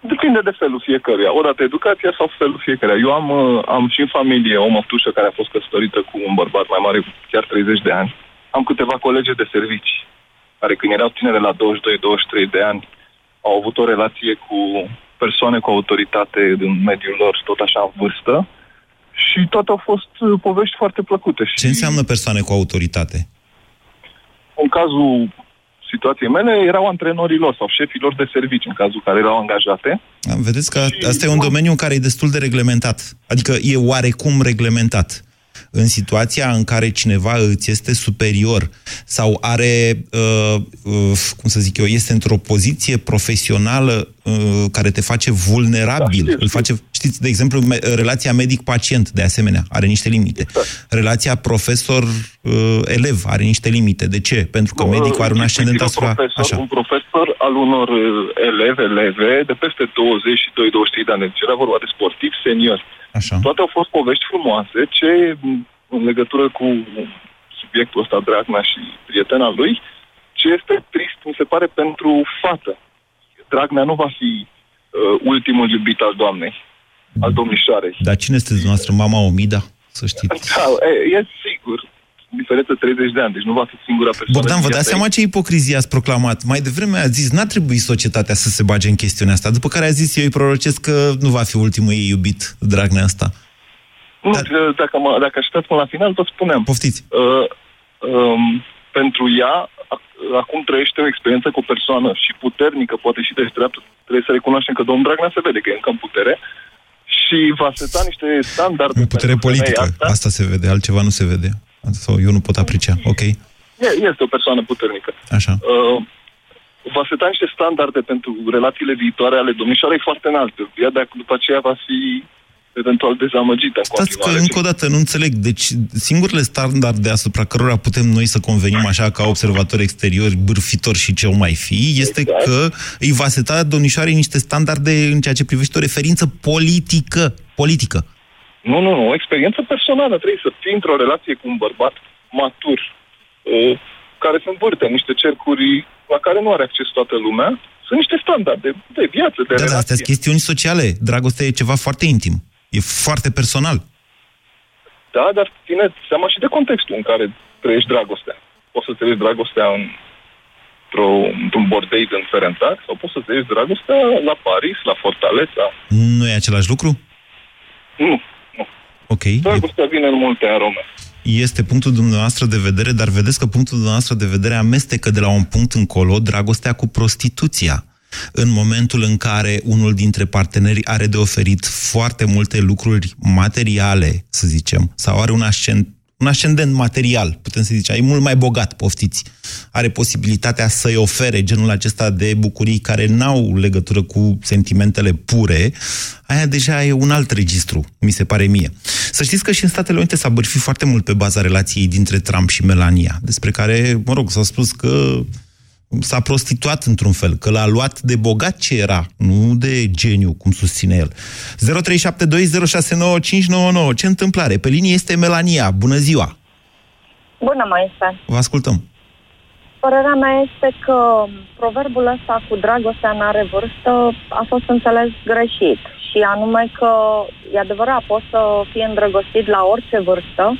[0.00, 1.36] Depinde de felul fiecăruia.
[1.40, 2.98] Odată educația sau felul fiecăruia.
[3.06, 6.34] Eu am, uh, am și în familie o mătușă care a fost căsătorită cu un
[6.34, 6.98] bărbat mai mare,
[7.30, 8.14] chiar 30 de ani.
[8.50, 9.92] Am câteva colege de servici
[10.58, 11.56] care când erau tinere la 22-23
[12.50, 12.88] de ani
[13.40, 14.58] au avut o relație cu
[15.18, 18.46] persoane cu autoritate din mediul lor, tot așa în vârstă.
[19.12, 21.44] Și toate au fost uh, povești foarte plăcute.
[21.44, 23.18] Și Ce înseamnă persoane cu autoritate?
[24.62, 25.28] în cazul
[25.90, 30.00] situației mele erau antrenorii lor sau șefii lor de servici în cazul care erau angajate.
[30.20, 32.98] Da, Vedeți că asta e un domeniu în care e destul de reglementat.
[33.28, 35.22] Adică e oarecum reglementat.
[35.70, 38.70] În situația în care cineva îți este superior
[39.04, 45.00] sau are, uh, uh, cum să zic eu, este într-o poziție profesională uh, care te
[45.00, 46.24] face vulnerabil.
[46.24, 50.40] Da, știu, Îl face, știți, de exemplu, me- relația medic-pacient, de asemenea, are niște limite.
[50.40, 50.86] Exact.
[50.90, 54.06] Relația profesor-elev are niște limite.
[54.06, 54.48] De ce?
[54.50, 56.14] Pentru că medicul are un ascendent un asupra...
[56.14, 56.56] profesor, Așa.
[56.56, 58.02] un profesor al unor uh,
[58.50, 59.90] elevi, eleve de peste 22-23
[61.06, 61.20] de ani.
[61.20, 62.84] Deci era vorba de sportivi seniori.
[63.12, 63.38] Așa.
[63.42, 66.66] Toate au fost povești frumoase, ce m, în legătură cu
[67.60, 69.80] subiectul ăsta, Dragnea și prietena lui,
[70.32, 72.78] ce este trist, mi se pare, pentru fată.
[73.48, 76.54] Dragnea nu va fi uh, ultimul iubit al doamnei,
[77.20, 77.96] al domnișoarei.
[78.00, 78.92] Dar cine sunteți dumneavoastră?
[78.92, 79.60] Mama Omida?
[79.98, 80.54] Să știți.
[80.56, 81.78] Da, e, e sigur.
[82.28, 84.38] Diferență 30 de ani, deci nu va fi singura persoană.
[84.38, 86.38] Bogdan, vă din dați viața seama ce ipocrizie ați proclamat?
[86.44, 89.84] Mai devreme a zis, n-a trebuit societatea să se bage în chestiunea asta, după care
[89.84, 93.26] a zis, eu îi prorocesc că nu va fi ultimul ei iubit, Dragnea asta.
[94.22, 94.46] Nu, Dar...
[94.82, 96.62] dacă, mă, dacă așteptați până la final, vă spuneam.
[96.70, 97.00] Poftiți.
[97.08, 97.46] Uh,
[98.10, 98.44] um,
[98.98, 99.54] pentru ea,
[99.94, 103.78] ac- acum trăiește o experiență cu o persoană și puternică, poate și de dreaptă.
[104.06, 106.34] Trebuie să recunoaștem că domnul Dragnea se vede că e încă în putere
[107.18, 109.00] și va seta niște standarde.
[109.04, 110.14] În putere pentru politică, femeia asta.
[110.16, 111.50] asta se vede, altceva nu se vede.
[111.90, 113.20] Sau eu nu pot aprecia, ok?
[113.20, 113.36] E-
[114.10, 115.10] Este o persoană puternică.
[115.30, 115.52] Așa.
[115.72, 115.96] Uh,
[116.94, 120.60] va seta niște standarde pentru relațiile viitoare ale domnișoarei foarte înalte.
[120.82, 121.98] Ea de, după aceea va fi
[122.82, 124.40] eventual dezamăgită în Stați că, continuare.
[124.46, 125.32] încă o dată, nu înțeleg.
[125.48, 125.64] Deci,
[126.08, 131.26] singurele standarde asupra cărora putem noi să convenim așa ca observatori exteriori, bârfitori și ce
[131.26, 132.44] o mai fi, este Exact.
[132.44, 132.68] că
[133.00, 137.34] îi va seta domnișoarei niște standarde în ceea ce privește o referință politică.
[137.54, 138.06] Politică.
[138.70, 139.04] Nu, nu, nu.
[139.10, 140.14] O experiență personală.
[140.18, 141.94] Trebuie să fii într-o relație cu un bărbat
[142.40, 143.72] matur, uh,
[144.24, 147.48] care se învârte în niște cercuri la care nu are acces toată lumea.
[147.86, 149.82] Sunt niște standarde de viață, de Da, da, relație.
[149.82, 150.84] astea sunt chestiuni sociale.
[151.10, 152.34] Dragostea e ceva foarte intim.
[152.76, 153.78] E foarte personal.
[155.16, 157.24] Da, dar ține seama și de contextul în care
[157.64, 158.36] trăiești dragostea.
[158.72, 159.82] Poți să trăiești dragostea în,
[160.84, 161.08] într-o,
[161.44, 165.64] într-un bordei din Ferențac sau poți să trăiești dragostea la Paris, la Fortaleza.
[166.18, 166.90] Nu e același lucru?
[168.06, 168.14] Nu.
[169.08, 169.24] Ok.
[169.24, 170.80] E, Dragostea vine în multe arome.
[171.22, 175.28] este punctul dumneavoastră de vedere, dar vedeți că punctul dumneavoastră de vedere amestecă de la
[175.28, 177.84] un punct încolo dragostea cu prostituția.
[178.32, 184.46] În momentul în care unul dintre parteneri are de oferit foarte multe lucruri materiale, să
[184.46, 188.72] zicem, sau are un ascendent un ascendent material, putem să zicem, e mult mai bogat,
[188.72, 189.24] poftiți.
[189.70, 195.72] Are posibilitatea să-i ofere genul acesta de bucurii care n-au legătură cu sentimentele pure,
[196.26, 198.72] aia deja e un alt registru, mi se pare mie.
[199.12, 202.18] Să știți că și în Statele Unite s-a bărfit foarte mult pe baza relației dintre
[202.18, 205.20] Trump și Melania, despre care, mă rog, s-a spus că
[206.00, 210.50] s-a prostituat într-un fel, că l-a luat de bogat ce era, nu de geniu, cum
[210.50, 211.12] susține el.
[211.12, 213.94] 0372069599.
[213.94, 214.58] Ce întâmplare?
[214.58, 215.70] Pe linie este Melania.
[215.70, 216.36] Bună ziua!
[217.40, 218.20] Bună, Moise.
[218.26, 218.82] Vă ascultăm.
[219.80, 221.24] Părerea mea este că
[221.56, 223.90] proverbul ăsta cu dragostea n-are vârstă
[224.28, 225.78] a fost înțeles greșit.
[226.10, 226.90] Și anume că,
[227.52, 230.58] e adevărat, poți să fii îndrăgostit la orice vârstă,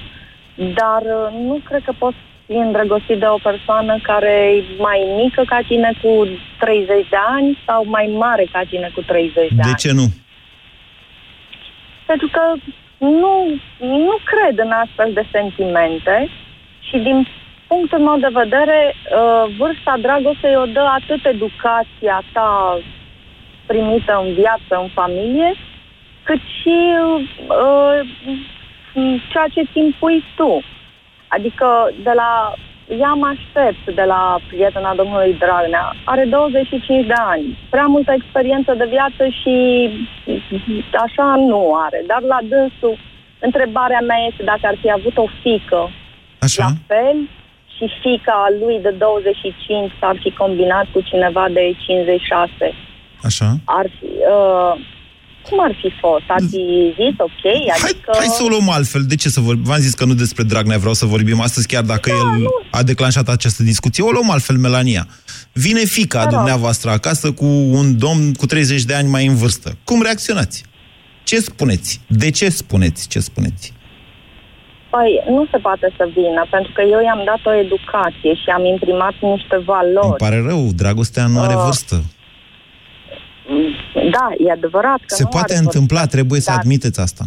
[0.55, 5.43] dar uh, nu cred că poți fi îndrăgostit de o persoană care e mai mică
[5.47, 9.63] ca tine cu 30 de ani sau mai mare ca tine cu 30 de, De
[9.63, 9.75] ani.
[9.75, 10.07] ce nu?
[12.11, 12.43] pentru că
[13.23, 13.35] nu,
[13.79, 16.29] nu cred în astfel de sentimente
[16.89, 17.27] și din
[17.67, 22.79] punctul meu de vedere, uh, vârsta dragostei o dă atât educația ta
[23.71, 25.51] primită în viață, în familie,
[26.23, 26.77] cât și
[27.49, 27.99] uh,
[29.31, 30.53] ceea ce ți impui tu.
[31.29, 31.67] Adică
[32.03, 32.55] de la
[33.03, 35.95] ea mă aștept de la prietena domnului Dragnea.
[36.05, 39.55] Are 25 de ani, prea multă experiență de viață și
[41.05, 42.03] așa nu are.
[42.07, 42.99] Dar la dânsul,
[43.39, 45.91] întrebarea mea este dacă ar fi avut o fică
[46.39, 46.65] Așa.
[46.65, 47.17] la fel
[47.77, 52.75] și fica lui de 25 s-ar fi combinat cu cineva de 56.
[53.23, 53.59] Așa.
[53.65, 54.05] Ar fi...
[54.05, 54.87] Uh,
[55.49, 56.23] cum ar fi fost?
[56.29, 56.63] Ar fi
[56.95, 57.45] zis ok?
[57.85, 58.11] Adică...
[58.17, 59.03] Hai să o luăm altfel.
[59.03, 59.65] De ce să vorbim?
[59.65, 62.49] V-am zis că nu despre Dragnea vreau să vorbim astăzi, chiar dacă Da, el nu.
[62.71, 64.05] a declanșat această discuție.
[64.05, 65.07] O luăm altfel, Melania.
[65.53, 66.37] Vine fica Da, da.
[66.37, 69.77] dumneavoastră acasă cu un domn cu 30 de ani mai în vârstă.
[69.85, 70.63] Cum reacționați?
[71.25, 72.01] Ce spuneți?
[72.07, 73.73] De ce spuneți ce spuneți?
[74.91, 78.65] Păi, nu se poate să vină, pentru că eu i-am dat o educație și am
[78.65, 80.17] imprimat niște Îmi valori.
[80.17, 82.03] pare rău, dragostea nu are Uh, vârstă.
[84.11, 87.25] Da, e adevărat că Se nu poate are vârstă, întâmpla, trebuie să dar admiteți asta.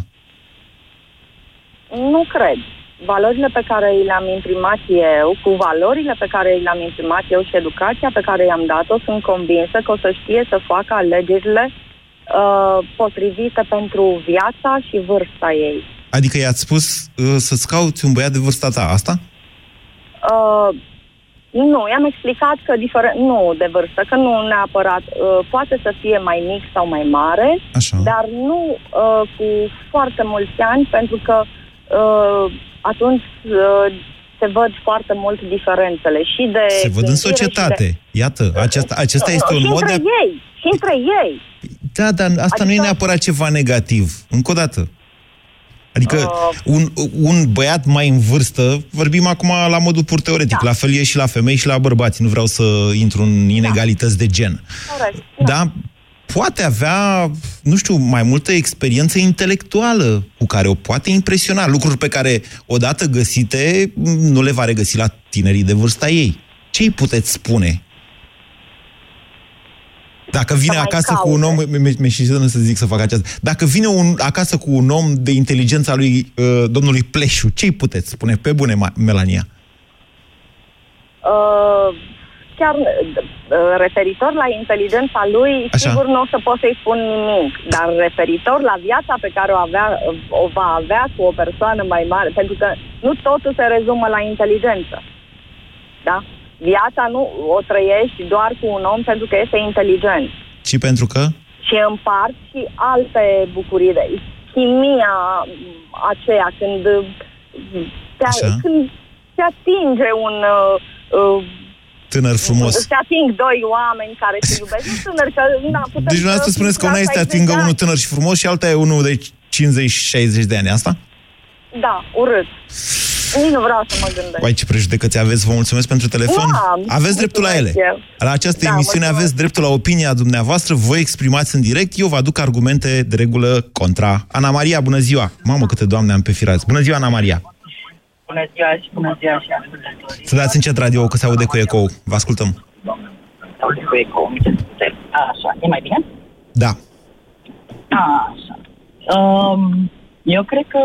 [1.95, 2.57] Nu cred.
[3.05, 8.09] Valorile pe care le-am imprimat eu, cu valorile pe care le-am imprimat eu și educația
[8.13, 13.65] pe care i-am dat-o, sunt convinsă că o să știe să facă alegerile uh, potrivite
[13.69, 15.83] pentru viața și vârsta ei.
[16.09, 16.85] Adică i-ați spus
[17.17, 19.13] uh, să-ți cauți un băiat de vârsta ta, asta?
[20.31, 20.69] Uh,
[21.51, 26.17] nu, i-am explicat că diferent, nu de vârstă, că nu neapărat uh, poate să fie
[26.17, 27.97] mai mic sau mai mare, Așa.
[28.03, 29.45] dar nu uh, cu
[29.89, 31.43] foarte mulți ani, pentru că
[31.99, 33.85] uh, atunci uh,
[34.39, 37.83] se văd foarte mult diferențele și de Se văd în gândire și societate.
[37.83, 40.03] de- Iată, acesta, acesta Nu, este nu, un și mod între de...
[40.21, 41.41] ei, și între ei.
[41.93, 44.05] Da, dar asta nu e Adică- neapărat ceva negativ.
[44.29, 44.87] Încă o dată.
[45.93, 46.59] Adică Uh.
[46.65, 50.67] un, un băiat mai în vârstă, vorbim acum la modul pur teoretic, Da.
[50.67, 54.17] la fel e și la femei și la bărbați, nu vreau să intru în inegalități
[54.17, 54.63] de gen.
[54.97, 55.23] Corect.
[55.45, 55.71] Dar
[56.25, 62.07] poate avea, nu știu, mai multă experiență intelectuală cu care o poate impresiona, lucruri pe
[62.07, 66.39] care, odată găsite, nu le va regăsi la tinerii de vârsta ei.
[66.69, 67.81] Ce îi puteți spune?
[70.31, 71.29] Dacă vine Să mai acasă caute.
[71.29, 73.29] cu un om, mi- mi-e și să zic să fac aceasta.
[73.41, 77.71] Dacă vine un, acasă cu un om de inteligența lui uh, domnului Pleșu, ce îi
[77.71, 78.35] puteți spune?
[78.35, 79.43] Pe bune, Ma- Melania.
[81.33, 81.89] Uh,
[82.59, 85.89] chiar uh, referitor la inteligența lui, Așa.
[85.89, 89.59] sigur nu o să pot să-i spun nimic, dar referitor la viața pe care o,
[89.67, 89.87] avea,
[90.43, 92.67] o va avea cu o persoană mai mare, pentru că
[93.05, 94.97] nu totul se rezumă la inteligență.
[96.09, 96.17] Da?
[96.69, 97.21] Viața nu
[97.55, 100.29] o trăiești doar cu un om pentru că este inteligent.
[100.69, 101.21] Și pentru că?
[101.67, 102.59] Și împart și
[102.93, 103.23] alte
[103.57, 104.05] bucurii de
[104.53, 105.15] chimia
[106.11, 106.83] aceea când
[108.17, 108.49] te, Așa.
[108.63, 108.79] când
[109.35, 110.75] te atinge un uh,
[111.19, 111.43] uh,
[112.13, 112.73] Tânăr frumos.
[112.91, 114.85] se ating doi oameni care se iubesc.
[114.87, 115.41] Nu tânăr, că
[115.75, 117.61] na, putem Deci dumneavoastră să- spuneți că una la este 60 atingă de ani.
[117.65, 120.69] unul tânăr și frumos și alta e unul de 50-60 de ani.
[120.77, 120.91] Asta?
[121.79, 122.45] Da, urât.
[123.35, 124.41] Nici nu vreau să mă gândesc.
[124.43, 126.45] Uai, ce prejudecăți aveți, vă mulțumesc pentru telefon.
[126.51, 127.61] Da, aveți dreptul la ele.
[127.73, 127.99] mulțumesc eu.
[128.27, 129.13] La această Da, emisiune mulțumesc.
[129.19, 133.65] aveți dreptul la opinia dumneavoastră, voi exprimați în direct, eu vă aduc argumente de regulă
[133.71, 134.25] contra.
[134.31, 135.31] Ana Maria, bună ziua!
[135.43, 136.65] Mamă, câte doamne am pe firați.
[136.67, 137.41] Bună ziua, Ana Maria!
[138.27, 140.27] Bună ziua și bună ziua și ascultătorii.
[140.27, 141.89] Să dați încet radio, că se aude cu ecou.
[142.03, 142.65] Vă ascultăm.
[143.59, 144.87] Auzi cu eco, îmi cer scuze.
[145.11, 146.03] Așa, e mai bine?
[146.51, 146.71] Da.
[147.89, 148.55] Așa.
[149.19, 149.91] Um,
[150.23, 150.79] eu cred că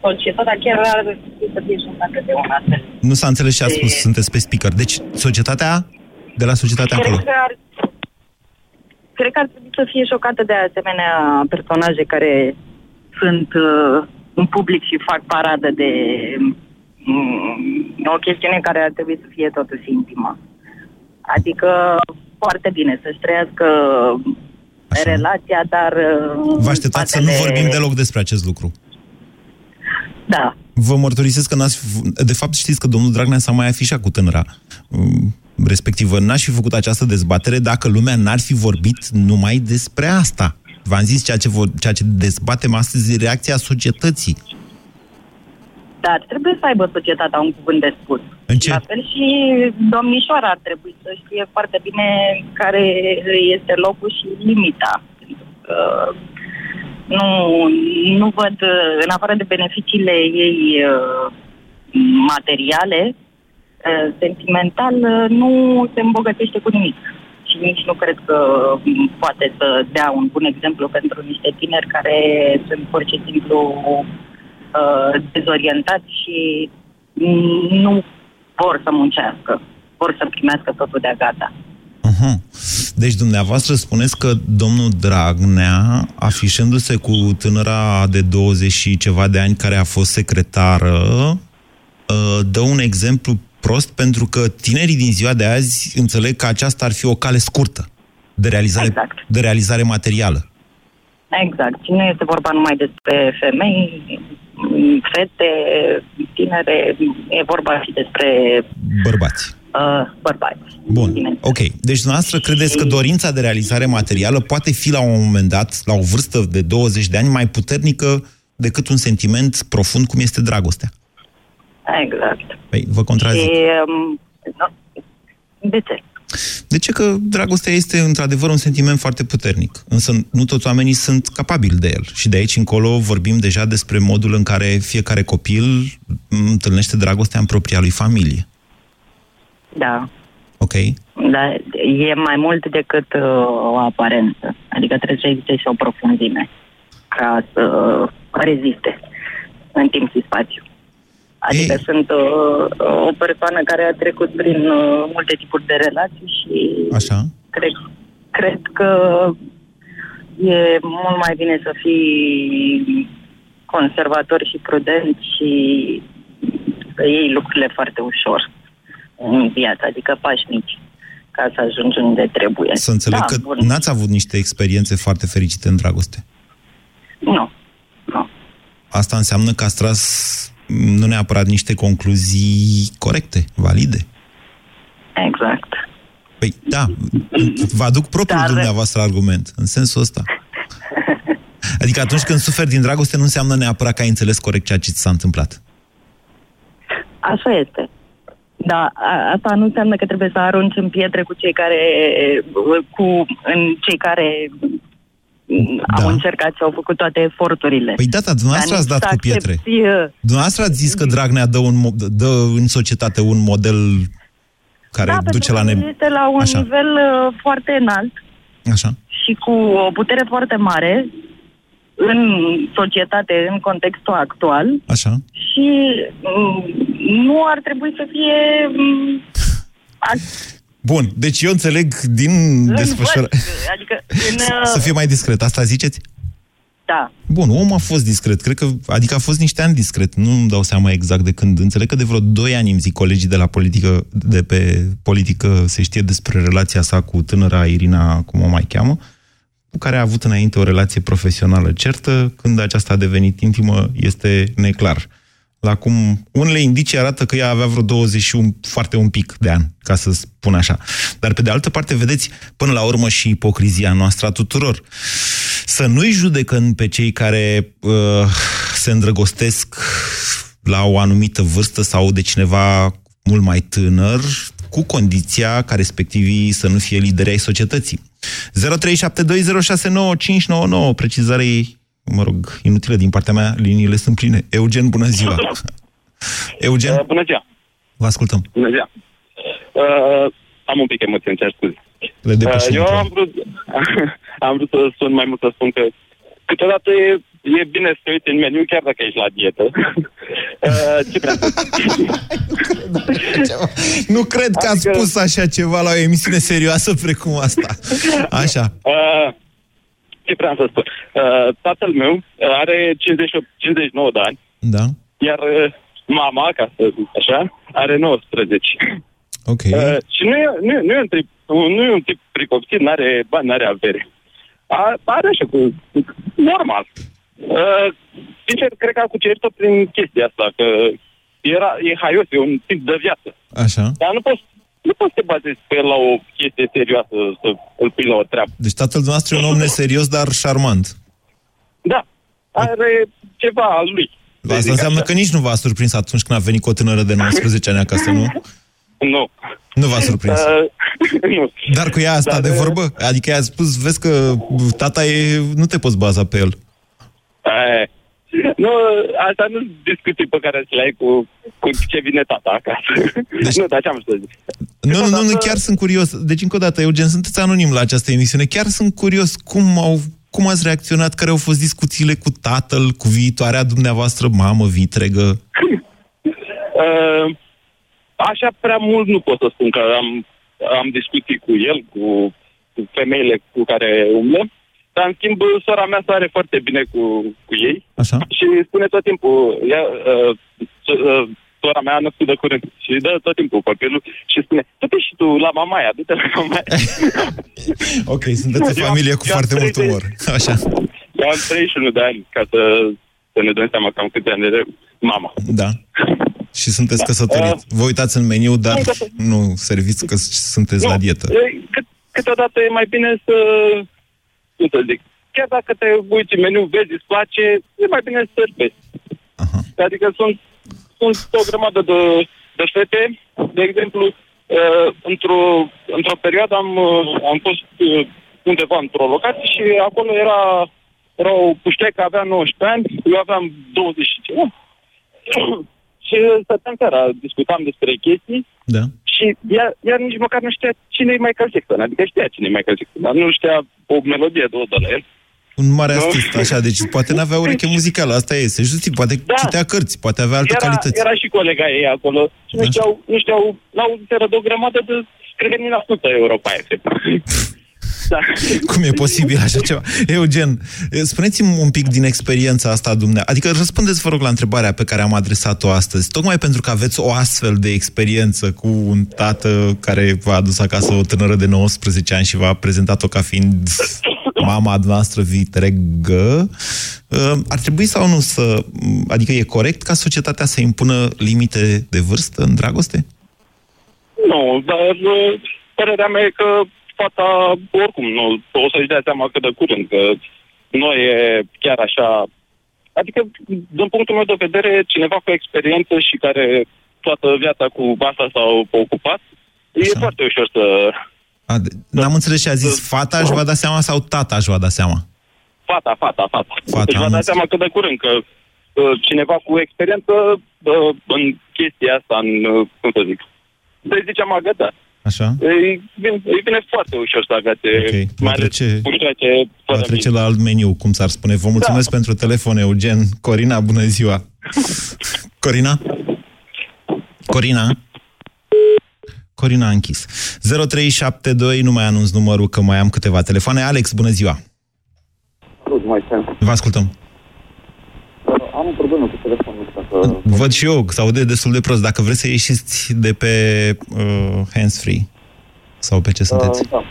[0.00, 2.82] societatea chiar ar trebui să fie șocată de un astfel.
[3.00, 4.72] Nu s-a înțeles ce a spus, E- sunteți pe speaker.
[4.82, 4.94] Deci,
[5.26, 5.72] societatea,
[6.36, 7.24] de la societatea Cred încolo.
[7.30, 7.52] că ar,
[9.12, 11.10] cred că ar trebui să fie șocată de asemenea
[11.48, 12.54] personaje care
[13.20, 14.02] sunt uh,
[14.34, 15.90] în public și fac paradă de
[17.06, 20.38] um, o chestiune care ar trebui să fie totuși intimă.
[21.36, 21.96] Adică
[22.38, 23.66] foarte bine să-și trăiască
[25.04, 25.92] relația, dar...
[25.92, 28.72] uh, Vă așteptați să nu spatele- vorbim deloc despre acest lucru.
[30.28, 30.56] Da.
[30.74, 31.78] Vă mărturisesc că n-ați...
[31.78, 34.44] f- De fapt, știți că domnul Dragnea s-a mai afișat cu tânăra.
[34.88, 40.56] Um, Respectivă, n-aș fi făcut această dezbatere dacă lumea n-ar fi vorbit numai despre asta.
[40.84, 44.36] V-am zis, ceea ce, vor, ceea ce dezbatem astăzi e reacția societății.
[46.04, 48.20] Dar trebuie să aibă societatea un cuvânt de spus.
[48.46, 48.70] În ce?
[48.70, 49.26] La fel și
[49.94, 52.06] domnișoara ar trebui să știe foarte bine
[52.52, 52.82] care
[53.56, 55.02] este locul și limita.
[55.18, 55.76] Pentru că
[57.14, 57.26] nu,
[58.20, 58.56] nu văd,
[59.04, 60.14] în afară de beneficiile
[60.46, 61.32] ei uh,
[62.32, 65.50] materiale, uh, sentimental, uh, nu
[65.94, 66.96] se îmbogățește cu nimic.
[67.48, 68.36] și nici nu cred că
[68.82, 72.16] m, poate să dea un bun exemplu pentru niște tineri care
[72.68, 73.58] sunt pur și simplu
[74.74, 76.70] uh, dezorientați și
[77.12, 78.04] mm, nu
[78.54, 79.60] vor să muncească,
[79.96, 81.52] vor să primească totul de gata.
[82.02, 82.34] Aha.
[82.94, 89.54] Deci dumneavoastră spuneți că domnul Dragnea, afișându-se cu tânăra de 20 și ceva de ani
[89.54, 90.92] care a fost secretară,
[92.08, 96.84] uh, dă un exemplu prost pentru că tinerii din ziua de azi înțeleg că aceasta
[96.84, 97.86] ar fi o cale scurtă
[98.34, 99.16] de realizare, Exact.
[99.26, 100.40] de realizare materială.
[101.44, 101.78] Exact.
[101.84, 104.41] Și nu este vorba numai despre femei, m,
[105.12, 105.44] fete,
[106.34, 106.96] tinere,
[107.28, 108.28] e vorba și despre
[109.02, 109.54] Bărbați.
[109.74, 110.58] uh, bărbați.
[110.86, 111.58] Bun, ok.
[111.58, 115.94] Deci dumneavoastră credeți că dorința de realizare materială poate fi la un moment dat, la
[115.94, 118.24] o vârstă de 20 de ani, mai puternică
[118.56, 120.88] decât un sentiment profund cum este dragostea?
[122.02, 122.58] Exact.
[122.70, 123.40] Păi, vă contrazic.
[123.42, 123.50] Și,
[123.86, 124.20] um,
[124.58, 124.72] nu-
[125.70, 126.02] de ce?
[126.68, 126.92] De ce?
[126.92, 129.84] Că dragostea este într-adevăr un sentiment foarte puternic.
[129.88, 132.04] Însă nu toți oamenii sunt capabili de el.
[132.14, 135.64] Și de aici încolo vorbim deja despre modul în care fiecare copil
[136.28, 138.46] întâlnește dragostea în propria lui familie.
[139.78, 140.08] Da.
[140.58, 140.72] Ok?
[141.30, 141.60] Dar
[142.10, 143.22] e mai mult decât uh,
[143.72, 144.56] o aparență.
[144.68, 146.48] Adică trebuie să existe și o profunzime
[147.08, 147.64] ca să
[148.30, 149.00] reziste
[149.72, 150.62] în timp și spațiu.
[151.48, 151.84] Adică Ei.
[151.88, 152.64] sunt uh,
[153.08, 156.58] o persoană care a trecut prin uh, multe tipuri de relații și
[156.92, 157.24] Așa.
[157.50, 157.74] cred,
[158.30, 158.90] cred că
[160.38, 163.08] e mult mai bine să fii
[163.64, 165.50] conservator și prudent și
[166.94, 168.50] să iei lucrurile foarte ușor
[169.18, 170.78] în viață, adică pași mici,
[171.30, 172.76] ca să ajungi unde trebuie.
[172.76, 173.58] Să înțeleg da, că bun.
[173.60, 176.24] n-ați avut niște experiențe foarte fericite în dragoste.
[177.18, 177.50] Nu.
[178.88, 180.00] Asta înseamnă că ați tras
[180.74, 183.98] nu neapărat niște concluzii corecte, valide.
[185.14, 185.72] Exact.
[186.38, 186.84] Păi da,
[187.76, 188.50] vă aduc propriul Dar...
[188.50, 190.22] dumneavoastră argument, în sensul ăsta.
[191.78, 194.90] Adică atunci când suferi din dragoste nu înseamnă neapărat că ai înțeles corect ceea ce
[194.90, 195.62] ți s-a întâmplat.
[197.20, 197.88] Așa este.
[198.56, 201.80] Da, a- asta nu înseamnă că trebuie să arunci în pietre cu cei care,
[202.90, 203.02] cu,
[203.44, 204.50] în cei care
[205.96, 206.02] da.
[206.02, 207.92] au încercat și au făcut toate eforturile.
[207.96, 209.52] Păi da, dar dumneavoastră Dar ați nici dat să cu pietre.
[209.52, 213.78] accepti, uh, Dumneavoastră ați zis că Dragnea dă, un, mo- dă în societate un model
[214.90, 215.90] care da, duce pentru la că ne...
[215.92, 216.58] este la un Așa.
[216.60, 218.12] nivel uh, foarte înalt
[218.72, 218.90] Așa.
[219.06, 219.50] și cu
[219.86, 221.06] o putere foarte mare
[221.94, 222.18] în
[222.74, 225.12] societate, în contextul actual Așa.
[225.32, 225.68] și
[226.22, 226.64] mm,
[227.26, 228.38] nu ar trebui să fie
[228.76, 229.20] mm,
[229.98, 230.12] a-
[230.82, 232.30] Bun, deci eu înțeleg din
[232.68, 233.28] în desfășurare...
[233.30, 234.38] vârf, adică în,
[234.74, 236.00] Să fie mai discret, asta ziceți?
[236.84, 237.12] Da.
[237.26, 240.48] Bun, omul a fost discret, cred că, adică a fost niște ani discret, nu îmi
[240.48, 241.58] dau seama exact de când.
[241.58, 245.64] Înțeleg că de vreo 2 ani îmi zic colegii de la politică, de pe politică,
[245.66, 248.98] se știe despre relația sa cu tânăra Irina, cum o mai cheamă,
[249.70, 254.52] cu care a avut înainte o relație profesională certă, când aceasta a devenit intimă, este
[254.56, 255.08] neclar.
[255.66, 259.74] La cum unele indicii arată că ea avea vreo 21, foarte un pic de ani,
[259.78, 260.78] ca să spun așa.
[261.18, 264.82] Dar pe de altă parte, vedeți, până la urmă și ipocrizia noastră a tuturor.
[265.66, 267.92] Să nu-i judecăm pe cei care uh,
[268.74, 269.76] se îndrăgostesc
[270.62, 272.94] la o anumită vârstă sau de cineva
[273.24, 274.20] mult mai tânăr,
[274.68, 278.00] cu condiția ca respectivii să nu fie lideri ai societății.
[278.52, 278.58] 0372069599,
[280.96, 281.62] precizare,
[282.04, 284.46] mă rog, inutilă din partea mea, liniile sunt pline.
[284.50, 285.34] Eugen, bună ziua!
[286.58, 286.92] Eugen?
[286.92, 287.46] Uh, bună ziua!
[287.96, 288.40] Vă ascultăm.
[288.52, 288.90] Bună ziua!
[289.72, 290.32] Uh,
[290.64, 291.82] am un pic emoție, îmi cer scuze.
[292.20, 292.74] Le depășim.
[292.74, 293.34] eu am vrut,
[294.46, 295.82] am vrut să sun mai mult să spun că
[296.44, 297.20] câteodată e,
[297.60, 299.62] e bine să te uiți în meniu, chiar dacă ești la dietă.
[300.68, 301.48] uh, ce vreau să
[304.08, 307.68] Nu cred că ați spus așa ceva la o emisiune serioasă precum asta.
[308.30, 308.72] Așa.
[308.82, 309.34] Uh,
[310.24, 310.82] ce vreau să spun?
[311.12, 312.22] Uh, tatăl meu
[312.60, 314.84] are 58, 59 de ani, Da?
[315.18, 315.72] iar uh,
[316.06, 319.02] mama, ca să zic așa, are 19.
[319.46, 319.60] Ok.
[319.72, 322.80] Uh, și nu e, nu, e- nu, e un tip, nu e un tip pricopsit,
[322.80, 324.08] nu are bani, nu are avere.
[324.66, 325.74] A, are așa, cu,
[326.34, 326.86] normal.
[327.36, 327.86] Uh,
[328.46, 330.64] sincer, cred că a cucerit-o prin chestia asta, că
[331.40, 333.28] era, e haios, e un tip de viață.
[333.64, 333.90] Așa.
[333.98, 334.44] Dar nu poți,
[334.82, 337.48] nu poți să te bazezi pe el la o chestie serioasă, să
[337.82, 338.52] îl pui la o treabă.
[338.56, 340.96] Deci tatăl dumneavoastră e un om neserios, dar șarmant.
[341.82, 342.00] Da,
[342.50, 342.90] are
[343.36, 344.10] ceva al lui.
[344.50, 347.14] Asta înseamnă că nici nu v-a surprins atunci când a venit cu o tânără de
[347.14, 348.26] 19 ani acasă, nu?
[349.14, 349.30] Nu.
[349.74, 350.40] Nu v-a surprins.
[350.40, 350.70] Uh,
[351.36, 351.52] nu.
[351.72, 352.92] Dar cu ea asta Dar, de vorbă?
[352.98, 354.34] Adică i-a spus, vezi că
[354.76, 356.52] tata e, nu te poți baza pe el.
[357.44, 357.90] E,
[358.56, 358.70] Nu,
[359.28, 361.28] asta nu discuții pe care ți le ai cu,
[361.58, 362.92] cu ce vine tata acasă.
[363.42, 363.56] Deci...
[363.56, 364.30] nu, dar ce am să zic.
[364.80, 366.08] Nu, nu, nu, nu, chiar sunt curios.
[366.24, 368.44] Deci, încă o dată, Eugen, sunteți anonim la această emisiune.
[368.44, 369.96] Chiar sunt curios cum au
[370.30, 375.26] cum ați reacționat, care au fost discuțiile cu tatăl, cu viitoarea dumneavoastră mamă vitregă?
[376.82, 377.26] Uh,
[378.16, 380.26] așa prea mult nu pot să spun că am,
[380.80, 382.34] am discuții cu el, cu,
[382.74, 384.42] cu femeile cu care umblă.
[384.94, 387.00] Dar, în schimb, sora mea stare foarte bine cu,
[387.46, 388.16] cu ei Așa.
[388.36, 389.38] și spune tot timpul,
[389.72, 389.82] ea,
[390.12, 390.30] uh,
[391.08, 391.24] uh,
[391.62, 395.12] sora mea a născut de curând și dă tot timpul copilul și spune, du-te și
[395.20, 396.64] tu la mamaia, du-te la mamaia.
[398.14, 400.02] ok, sunteți o familie cu eu am foarte mult 30 umor.
[400.38, 400.54] Așa.
[401.20, 402.60] Eu am 31 de ani ca să,
[403.32, 404.62] să ne dăm seama cam câte ani are
[405.12, 405.30] mama.
[405.62, 405.68] Da.
[406.60, 407.08] Și sunteți da.
[407.10, 407.60] căsătorit.
[407.78, 408.78] Vă uitați în meniu, dar
[409.30, 410.14] nu serviți că
[410.56, 411.26] sunteți la dietă.
[411.32, 413.36] E, cât, câteodată e mai bine să,
[414.62, 415.00] cum să zic,
[415.36, 417.44] chiar dacă te uiți în meniu, vezi, îți place,
[417.82, 418.78] e mai bine să sărbezi.
[419.86, 420.36] Adică sunt,
[420.98, 422.00] sunt o grămadă de,
[422.58, 423.02] de fete,
[423.56, 425.40] de exemplu, uh, într-o,
[425.86, 428.06] într-o perioadă am, uh, am fost uh,
[428.42, 430.70] undeva într-o locație și acolo era,
[431.14, 434.46] era o puștecă, avea 19 ani, eu aveam 20 și ceva.
[436.06, 438.82] și stăteam seara, discutam despre chestii Da.
[439.22, 441.80] Și ea, ea nici măcar nu știa cine e Michael Jackson.
[441.80, 443.56] Adică știa cine e Michael Jackson, dar nu știa
[443.86, 445.04] o melodie, două de la el.
[445.56, 446.00] Un mare Nu?
[446.00, 449.34] artist, așa, deci poate n-avea ureche muzicală, asta e, se justii, poate da.
[449.34, 451.00] citea cărți, poate avea alte era, calități.
[451.00, 454.94] era și colega ei acolo și nu știau, nu știau, n-au de o grămadă de,
[455.36, 456.82] cred că nici n-ascultă Europa FM.
[458.08, 458.18] Da.
[458.66, 459.80] Cum e posibil așa ceva?
[460.06, 460.60] Eugen,
[461.02, 463.32] spuneți-mi un pic din experiența asta a dumneavoastră.
[463.32, 466.10] Adică răspundeți, vă rog, la întrebarea pe care am adresat-o astăzi.
[466.10, 470.92] Tocmai pentru că aveți o astfel de experiență cu un tată care v-a adus acasă
[470.92, 473.68] o tânără de 19 ani și v-a prezentat-o ca fiind
[474.44, 476.50] mama noastră vitregă,
[477.08, 478.64] uh, ar trebui sau nu să...
[479.08, 483.06] Adică e corect ca societatea să impună limite de vârstă în dragoste?
[484.26, 485.40] Nu, dar uh,
[485.74, 486.62] părerea mea e că
[487.02, 487.28] fata,
[487.70, 488.26] oricum, nu,
[488.64, 490.00] o să-și dea seama cât de curând, că
[490.80, 492.24] nu e chiar așa...
[492.92, 493.20] Adică,
[493.78, 496.64] din punctul meu de vedere, cineva cu experiență și care
[497.00, 499.20] toată viața cu asta s-a ocupat,
[499.72, 500.90] e foarte ușor să...
[501.46, 502.88] A, de- N-am înțeles ce a zis.
[502.88, 504.96] Fata își va da seama sau tata își va da seama?
[505.64, 506.54] Fata, fata, fata.
[506.66, 507.24] Fata, Deci am vă dați înțeles.
[507.24, 510.12] seama cât de curând că uh, cineva cu experiență
[510.62, 511.22] uh, în
[511.52, 513.20] chestia asta, în, uh, cum să zic,
[513.88, 514.74] să zicem agătat.
[515.02, 515.34] Așa?
[515.40, 517.90] Îi vine, îi vine foarte ușor să agate, Ok.
[517.92, 519.26] Va mai ales trece- puștoace
[519.66, 521.36] Va fără trece la alt meniu, cum s-ar spune.
[521.36, 521.96] Vă mulțumesc Da.
[521.96, 522.98] pentru telefon, Eugen.
[523.20, 524.24] Corina, bună ziua!
[525.38, 525.78] Corina?
[527.26, 527.70] Corina?
[529.34, 530.06] Corina a închis.
[530.42, 533.60] 0372, nu mai anunț numărul, că mai am câteva telefoane.
[533.62, 534.38] Alex, bună ziua!
[536.38, 536.92] Vă ascultăm.
[538.54, 539.81] Am o problemă cu telefonul ăsta.
[539.92, 540.16] Că...
[540.22, 541.82] Văd și eu, că se aude destul de prost.
[541.82, 543.32] Dacă vreți să ieșiți de pe
[543.96, 545.08] uh, hands-free
[545.78, 546.62] sau pe ce sunteți.
[546.62, 546.84] Uh, da.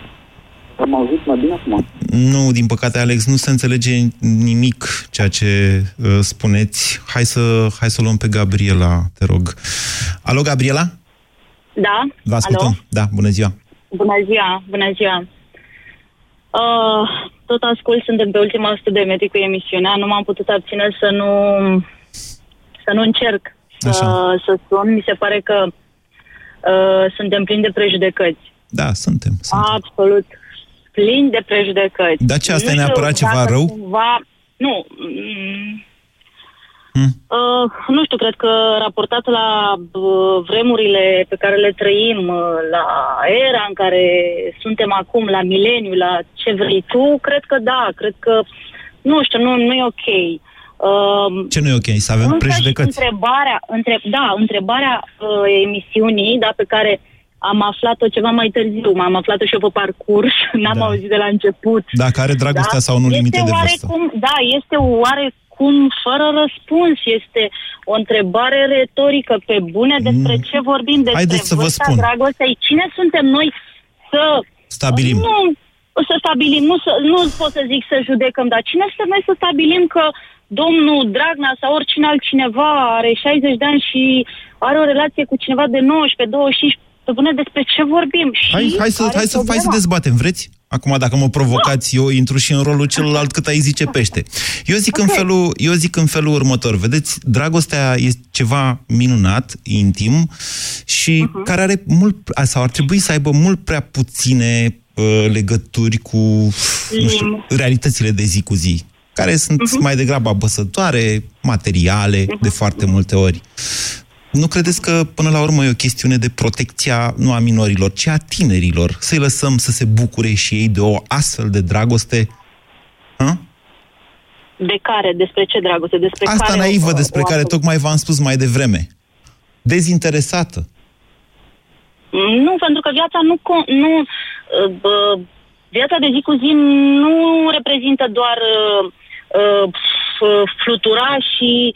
[0.77, 1.85] Am auzit mai bine acum.
[2.09, 5.45] Nu, din păcate, Alex, nu se înțelege nimic ceea ce
[6.03, 7.01] uh, spuneți.
[7.07, 9.53] Hai să, hai să o luăm pe Gabriela, te rog.
[10.23, 10.83] Alo, Gabriela?
[11.73, 12.07] Da?
[12.23, 12.67] Vă ascultăm.
[12.67, 12.75] Alo?
[12.89, 13.53] Da, bună ziua.
[13.89, 15.27] Bună ziua, bună ziua.
[16.61, 17.07] Uh,
[17.45, 21.09] tot ascult, suntem pe ultima 100 de metri cu emisiunea, nu m-am putut abține să
[21.19, 21.29] nu,
[22.85, 23.91] să nu încerc să,
[24.45, 24.93] să sun.
[24.93, 28.53] Mi se pare că uh, suntem plini de prejudecăți.
[28.69, 29.33] Da, suntem.
[29.49, 30.25] Absolut
[30.91, 32.23] plini de prejudecăți.
[32.25, 33.65] Dar ce, asta Nu e știu neapărat ceva dacă rău?
[33.65, 34.19] Cumva,
[34.57, 34.85] nu.
[34.97, 35.85] mm,
[36.93, 42.85] Uh, nu știu, cred că raportat la uh, vremurile pe care le trăim, uh, la
[43.47, 44.03] era în care
[44.59, 48.41] suntem acum, la mileniu, la ce vrei tu, cred că da, cred că,
[49.01, 50.07] nu știu, nu, nu e ok.
[50.89, 51.89] Uh, Ce nu e ok?
[52.07, 52.87] Să avem însă și prejudecăți.
[52.91, 56.91] Întrebarea, între, da, întrebarea uh, emisiunii, da, pe care
[57.51, 60.85] am aflat-o ceva mai târziu, m-am aflat-o și eu pe parcurs, n-am Da.
[60.85, 61.83] auzit de la început.
[62.03, 63.85] Dacă are dragostea sau nu limite este de vârstă.
[63.87, 65.75] oarecum, Da, este oarecum
[66.05, 66.97] fără răspuns.
[67.19, 67.43] Este
[67.91, 71.21] o întrebare retorică pe bune despre ce vorbim, despre Mm.
[71.27, 71.97] Haideți să vă vârsta spun.
[72.03, 72.53] dragostei.
[72.67, 73.47] Cine suntem noi
[74.11, 74.21] să...
[74.77, 75.17] Stabilim.
[75.29, 75.37] Nu,
[76.09, 79.33] să stabilim, nu, să, nu pot să zic să judecăm, dar cine suntem noi să
[79.41, 80.03] stabilim că
[80.61, 84.03] domnul Dragnea sau oricine altcineva are 60 de ani și
[84.67, 88.29] are o relație cu cineva de 19, 25, pe bune despre ce vorbim?
[88.41, 89.77] Și Hai, hai, să, care hai, e să, hai să problema?
[89.77, 90.43] dezbatem, vreți?
[90.75, 94.23] Acum, dacă mă provocați, eu intru și în rolul celălalt cât ai zice pește.
[94.65, 96.73] Eu zic, în felul, eu zic în felul următor.
[96.77, 100.29] Vedeți, dragostea este ceva minunat, intim
[100.85, 101.43] și Mhm.
[101.43, 106.17] care are mult, sau ar trebui să aibă mult prea puține uh, legături cu
[107.01, 107.45] nu știu, Lim.
[107.49, 108.83] realitățile de zi cu zi.
[109.13, 109.81] Care sunt uh-huh.
[109.81, 112.39] mai degrabă apăsătoare, materiale, uh-huh.
[112.41, 113.41] de foarte multe ori.
[114.31, 118.07] Nu credeți că, până la urmă, e o chestiune de protecția, nu a minorilor, ci
[118.07, 118.97] a tinerilor?
[118.99, 122.27] Să-i lăsăm să se bucure și ei de o astfel de dragoste?
[123.17, 123.37] Ha?
[124.57, 125.13] De care?
[125.15, 125.97] Despre ce dragoste?
[125.97, 127.53] Despre Asta care naivă o- despre o care ascult?
[127.53, 128.87] tocmai v-am spus mai devreme.
[129.61, 130.67] Dezinteresată.
[132.45, 133.35] Nu, pentru că viața nu...
[133.47, 135.19] con- nu uh, bă,
[135.69, 136.51] viața de zi cu zi
[137.03, 137.13] nu
[137.57, 138.91] reprezintă doar uh,
[139.39, 139.65] uh,
[140.15, 141.67] f- fluturașii,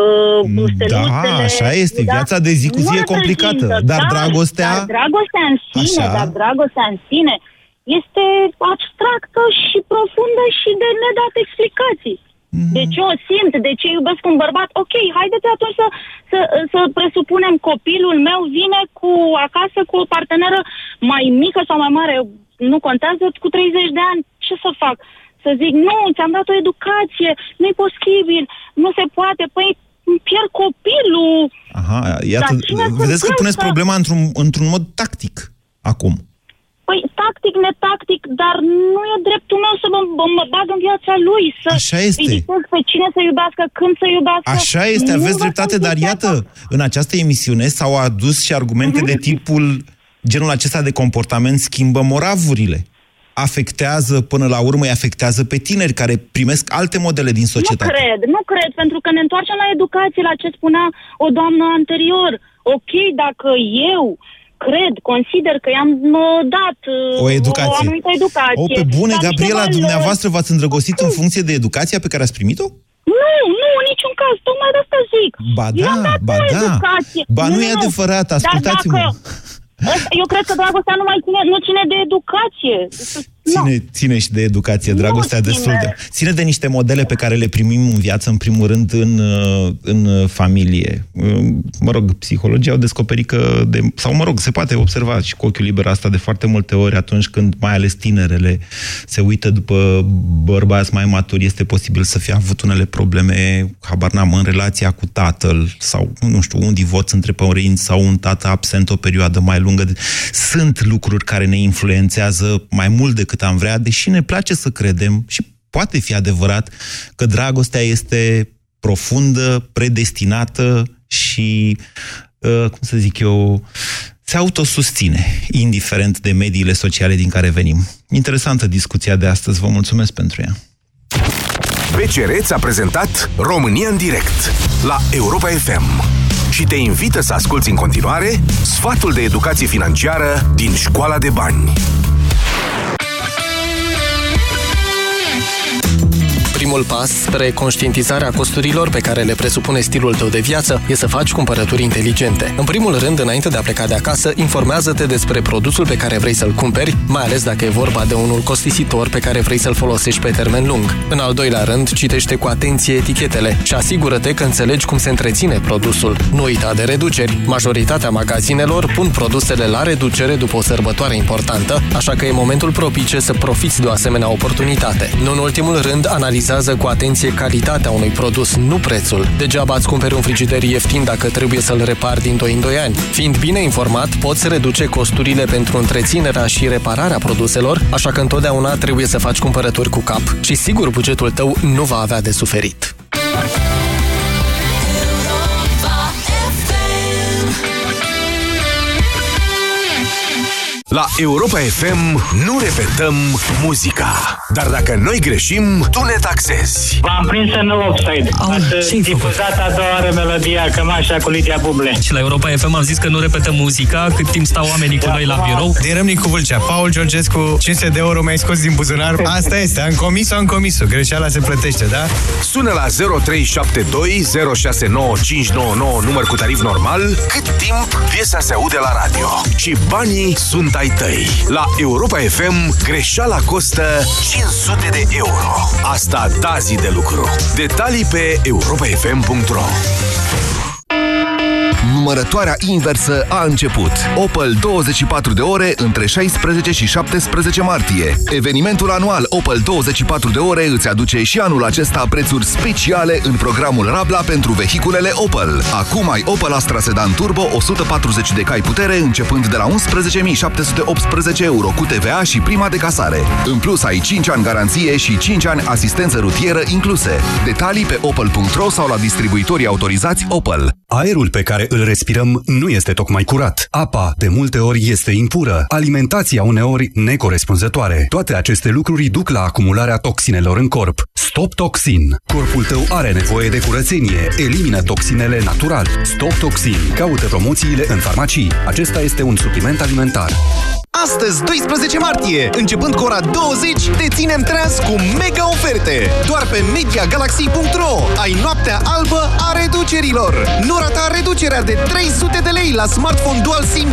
[0.00, 0.40] uh,
[0.74, 1.10] steluțele...
[1.28, 2.00] Da, așa este.
[2.14, 6.04] Viața de zi cu zi Nu e complicată, reprezintă, dar dragostea- Dar dragostea în sine,
[6.04, 6.14] Așa.
[6.18, 7.34] dar dragostea în sine
[7.98, 8.24] este
[8.72, 12.18] abstractă și profundă și de nedat explicații.
[12.60, 12.72] Mhm.
[12.76, 13.52] De ce o simt?
[13.66, 14.68] De ce iubesc un bărbat?
[14.82, 15.86] Ok, haideți atunci să,
[16.30, 16.38] să,
[16.72, 19.10] să presupunem copilul meu vine cu
[19.46, 20.60] acasă cu o parteneră
[21.12, 22.16] mai mică sau mai mare,
[22.72, 24.22] nu contează, cu 30 de ani.
[24.46, 24.96] Ce să fac?
[25.44, 27.30] Să zic, nu, ți-am dat o educație,
[27.60, 28.44] nu e posibil,
[28.82, 29.68] nu se poate, păi
[30.10, 31.36] îmi pierd copilul.
[31.80, 32.00] Aha,
[32.34, 33.40] iată, Dar cine se vedeți că întâmplă?
[33.40, 35.34] puneți problema într-un, într-un mod tactic
[35.92, 36.14] acum.
[36.88, 38.56] Păi tactic, netactic, dar
[38.94, 42.22] nu e dreptul meu să mă, mă, mă bag în viața lui, să Așa este.
[42.22, 44.48] îi dictez pe cine să iubească, când să iubească.
[44.58, 46.30] Așa este, Nu aveți vă dreptate, faceți dar iată,
[46.74, 49.08] în această emisiune s-au adus și argumente Mhm.
[49.10, 49.64] de tipul
[50.32, 52.78] genul acesta de comportament schimbă moravurile.
[53.34, 57.92] Afectează, până la urmă, îi afectează pe tineri care primesc alte modele din Nu societate.
[57.92, 60.86] cred, nu cred, pentru că ne întoarcem la educație, la ce spunea
[61.26, 62.30] o doamnă anterior.
[62.76, 63.48] Ok, dacă
[63.96, 64.04] eu
[64.66, 65.90] cred, consider că i-am
[66.24, 67.76] uh, dat uh, O educație.
[67.78, 68.62] o anumită educație.
[68.64, 72.10] O, pe bune, dar Gabriela, niște valori- dumneavoastră v-ați îndrăgostit în funcție de educația pe
[72.12, 72.66] care ați primit-o?
[73.20, 75.32] Nu, nu, în niciun caz, tocmai de asta zic.
[75.58, 76.58] Ba I-am da, dat ba o da.
[76.68, 77.22] educație.
[77.38, 78.96] Ba nu e adevărat, Dar ascultați-mă.
[78.96, 79.30] dacă- Ăsta-
[80.20, 82.78] Eu cred că dragostea nu mai ține, nu ține de educație.
[83.48, 85.52] Ține, ține și de educație, dragostea ține.
[85.52, 85.94] destul de...
[86.10, 89.72] Ține de niște modele pe care le primim în viață, în primul rând, în, uh,
[89.82, 91.06] în uh, familie.
[91.12, 91.48] Uh,
[91.80, 93.64] Mă rog, psihologii au descoperit că...
[93.68, 96.74] De, sau, mă rog, se poate observa și cu ochiul liber asta de foarte multe
[96.74, 98.60] ori atunci când, mai ales tinerele,
[99.06, 100.06] se uită după
[100.44, 105.06] bărbați mai maturi, este posibil să fie avut unele probleme, habar n-am, în relația cu
[105.06, 109.60] tatăl sau, nu știu, un divorț între părinți sau un tată absent o perioadă mai
[109.60, 109.84] lungă.
[110.32, 115.24] Sunt lucruri care ne influențează mai mult decât am vrea, deși ne place să credem
[115.28, 116.70] și poate fi adevărat
[117.16, 118.48] că dragostea este
[118.80, 121.78] profundă, predestinată și,
[122.38, 123.64] uh, cum să zic eu,
[124.24, 127.86] se autosusține, indiferent de mediile sociale din care venim.
[128.08, 130.56] Interesantă discuția de astăzi, vă mulțumesc pentru ea.
[131.92, 134.52] BCR ți-a prezentat România în direct
[134.84, 136.02] la Europa FM
[136.50, 141.72] și te invită să asculti în continuare sfatul de educație financiară din Școala de Bani.
[146.72, 151.06] Primul pas spre conștientizarea costurilor pe care le presupune stilul tău de viață e să
[151.06, 152.54] faci cumpărături inteligente.
[152.58, 156.34] În primul rând, înainte de a pleca de acasă, informează-te despre produsul pe care vrei
[156.34, 160.20] să-l cumperi, mai ales dacă e vorba de unul costisitor pe care vrei să-l folosești
[160.20, 160.96] pe termen lung.
[161.08, 165.60] În al doilea rând, citește cu atenție etichetele și asigură-te că înțelegi cum se întreține
[165.60, 166.16] produsul.
[166.32, 167.38] Nu uita de reduceri.
[167.46, 173.20] Majoritatea magazinelor pun produsele la reducere după o sărbătoare importantă, așa că e momentul propice
[173.20, 175.10] să profiți de o asemenea oportunitate.
[175.22, 179.28] Nu în ultimul rând, analizează cu atenție calitatea unui produs, nu prețul.
[179.38, 182.94] Degeaba îți cumperi un frigider ieftin dacă trebuie să-l repari din 2 în 2 ani.
[182.94, 189.06] Fiind bine informat, poți reduce costurile pentru întreținerea și repararea produselor, așa că întotdeauna trebuie
[189.06, 192.94] să faci cumpărături cu cap și sigur bugetul tău nu va avea de suferit.
[200.92, 203.14] La Europa FM nu repetăm
[203.62, 204.38] muzica.
[204.48, 206.98] Dar dacă noi greșim, tu ne taxezi.
[207.00, 208.28] V-am prins în offside.
[208.50, 211.92] Ați difuzat a doua oară melodia Cămașa cu Lidia Buble.
[212.00, 215.08] Și la Europa FM am zis că nu repetăm muzica cât timp stau oamenii cu
[215.08, 215.74] noi la birou.
[215.80, 219.14] Din Râmnicu Vâlcea, Paul Georgescu, 500 de euro mi-ai scos din buzunar.
[219.24, 220.84] Asta este, am comis-o, am comis-o.
[220.84, 222.06] Greșeala se plătește, da?
[222.42, 222.86] Sună la
[223.22, 224.24] 0372
[224.54, 229.28] 069599 număr cu tarif normal, cât timp piesa se aude la radio.
[229.56, 231.26] Și banii sunt ai tăi.
[231.48, 233.82] La Europa FM, greșeala costă
[234.30, 235.68] 500 de euro.
[235.82, 237.28] Asta da zi de lucru.
[237.54, 239.64] Detalii pe europafm.ro
[240.88, 241.21] Nu
[241.92, 243.90] Numărătoarea inversă a început.
[244.16, 248.16] Opel 24 de ore între 16 și 17 martie.
[248.26, 253.86] Evenimentul anual Opel 24 de ore îți aduce și anul acesta prețuri speciale în programul
[253.86, 255.62] Rabla pentru vehiculele Opel.
[255.74, 259.74] Acum ai Opel Astra Sedan Turbo 140 de cai putere începând de la 11.718
[261.38, 263.20] euro cu TVA și prima de casare.
[263.44, 267.20] În plus ai 5 ani garanție și 5 ani asistență rutieră incluse.
[267.44, 270.81] Detalii pe opel.ro sau la distribuitorii autorizați Opel.
[270.94, 273.66] Aerul pe care îl respirăm nu este tocmai curat.
[273.70, 275.64] Apa, de multe ori, este impură.
[275.68, 278.06] Alimentația uneori necorespunzătoare.
[278.08, 281.02] Toate aceste lucruri duc la acumularea toxinelor în corp.
[281.34, 282.16] Stop Toxin.
[282.34, 284.28] Corpul tău are nevoie de curățenie.
[284.36, 285.86] Elimină toxinele natural.
[286.02, 286.92] Stop Toxin.
[286.94, 288.52] Caută promoțiile în farmacii.
[288.66, 290.30] Acesta este un supliment alimentar.
[291.04, 296.10] Astăzi, 12 martie, începând cu ora 20, te ținem treaz cu mega oferte.
[296.26, 300.46] Doar pe MediaGalaxy.ro ai noaptea albă a reducerilor.
[300.66, 303.80] Nu rata reducerea de 300 de lei la smartphone dual SIM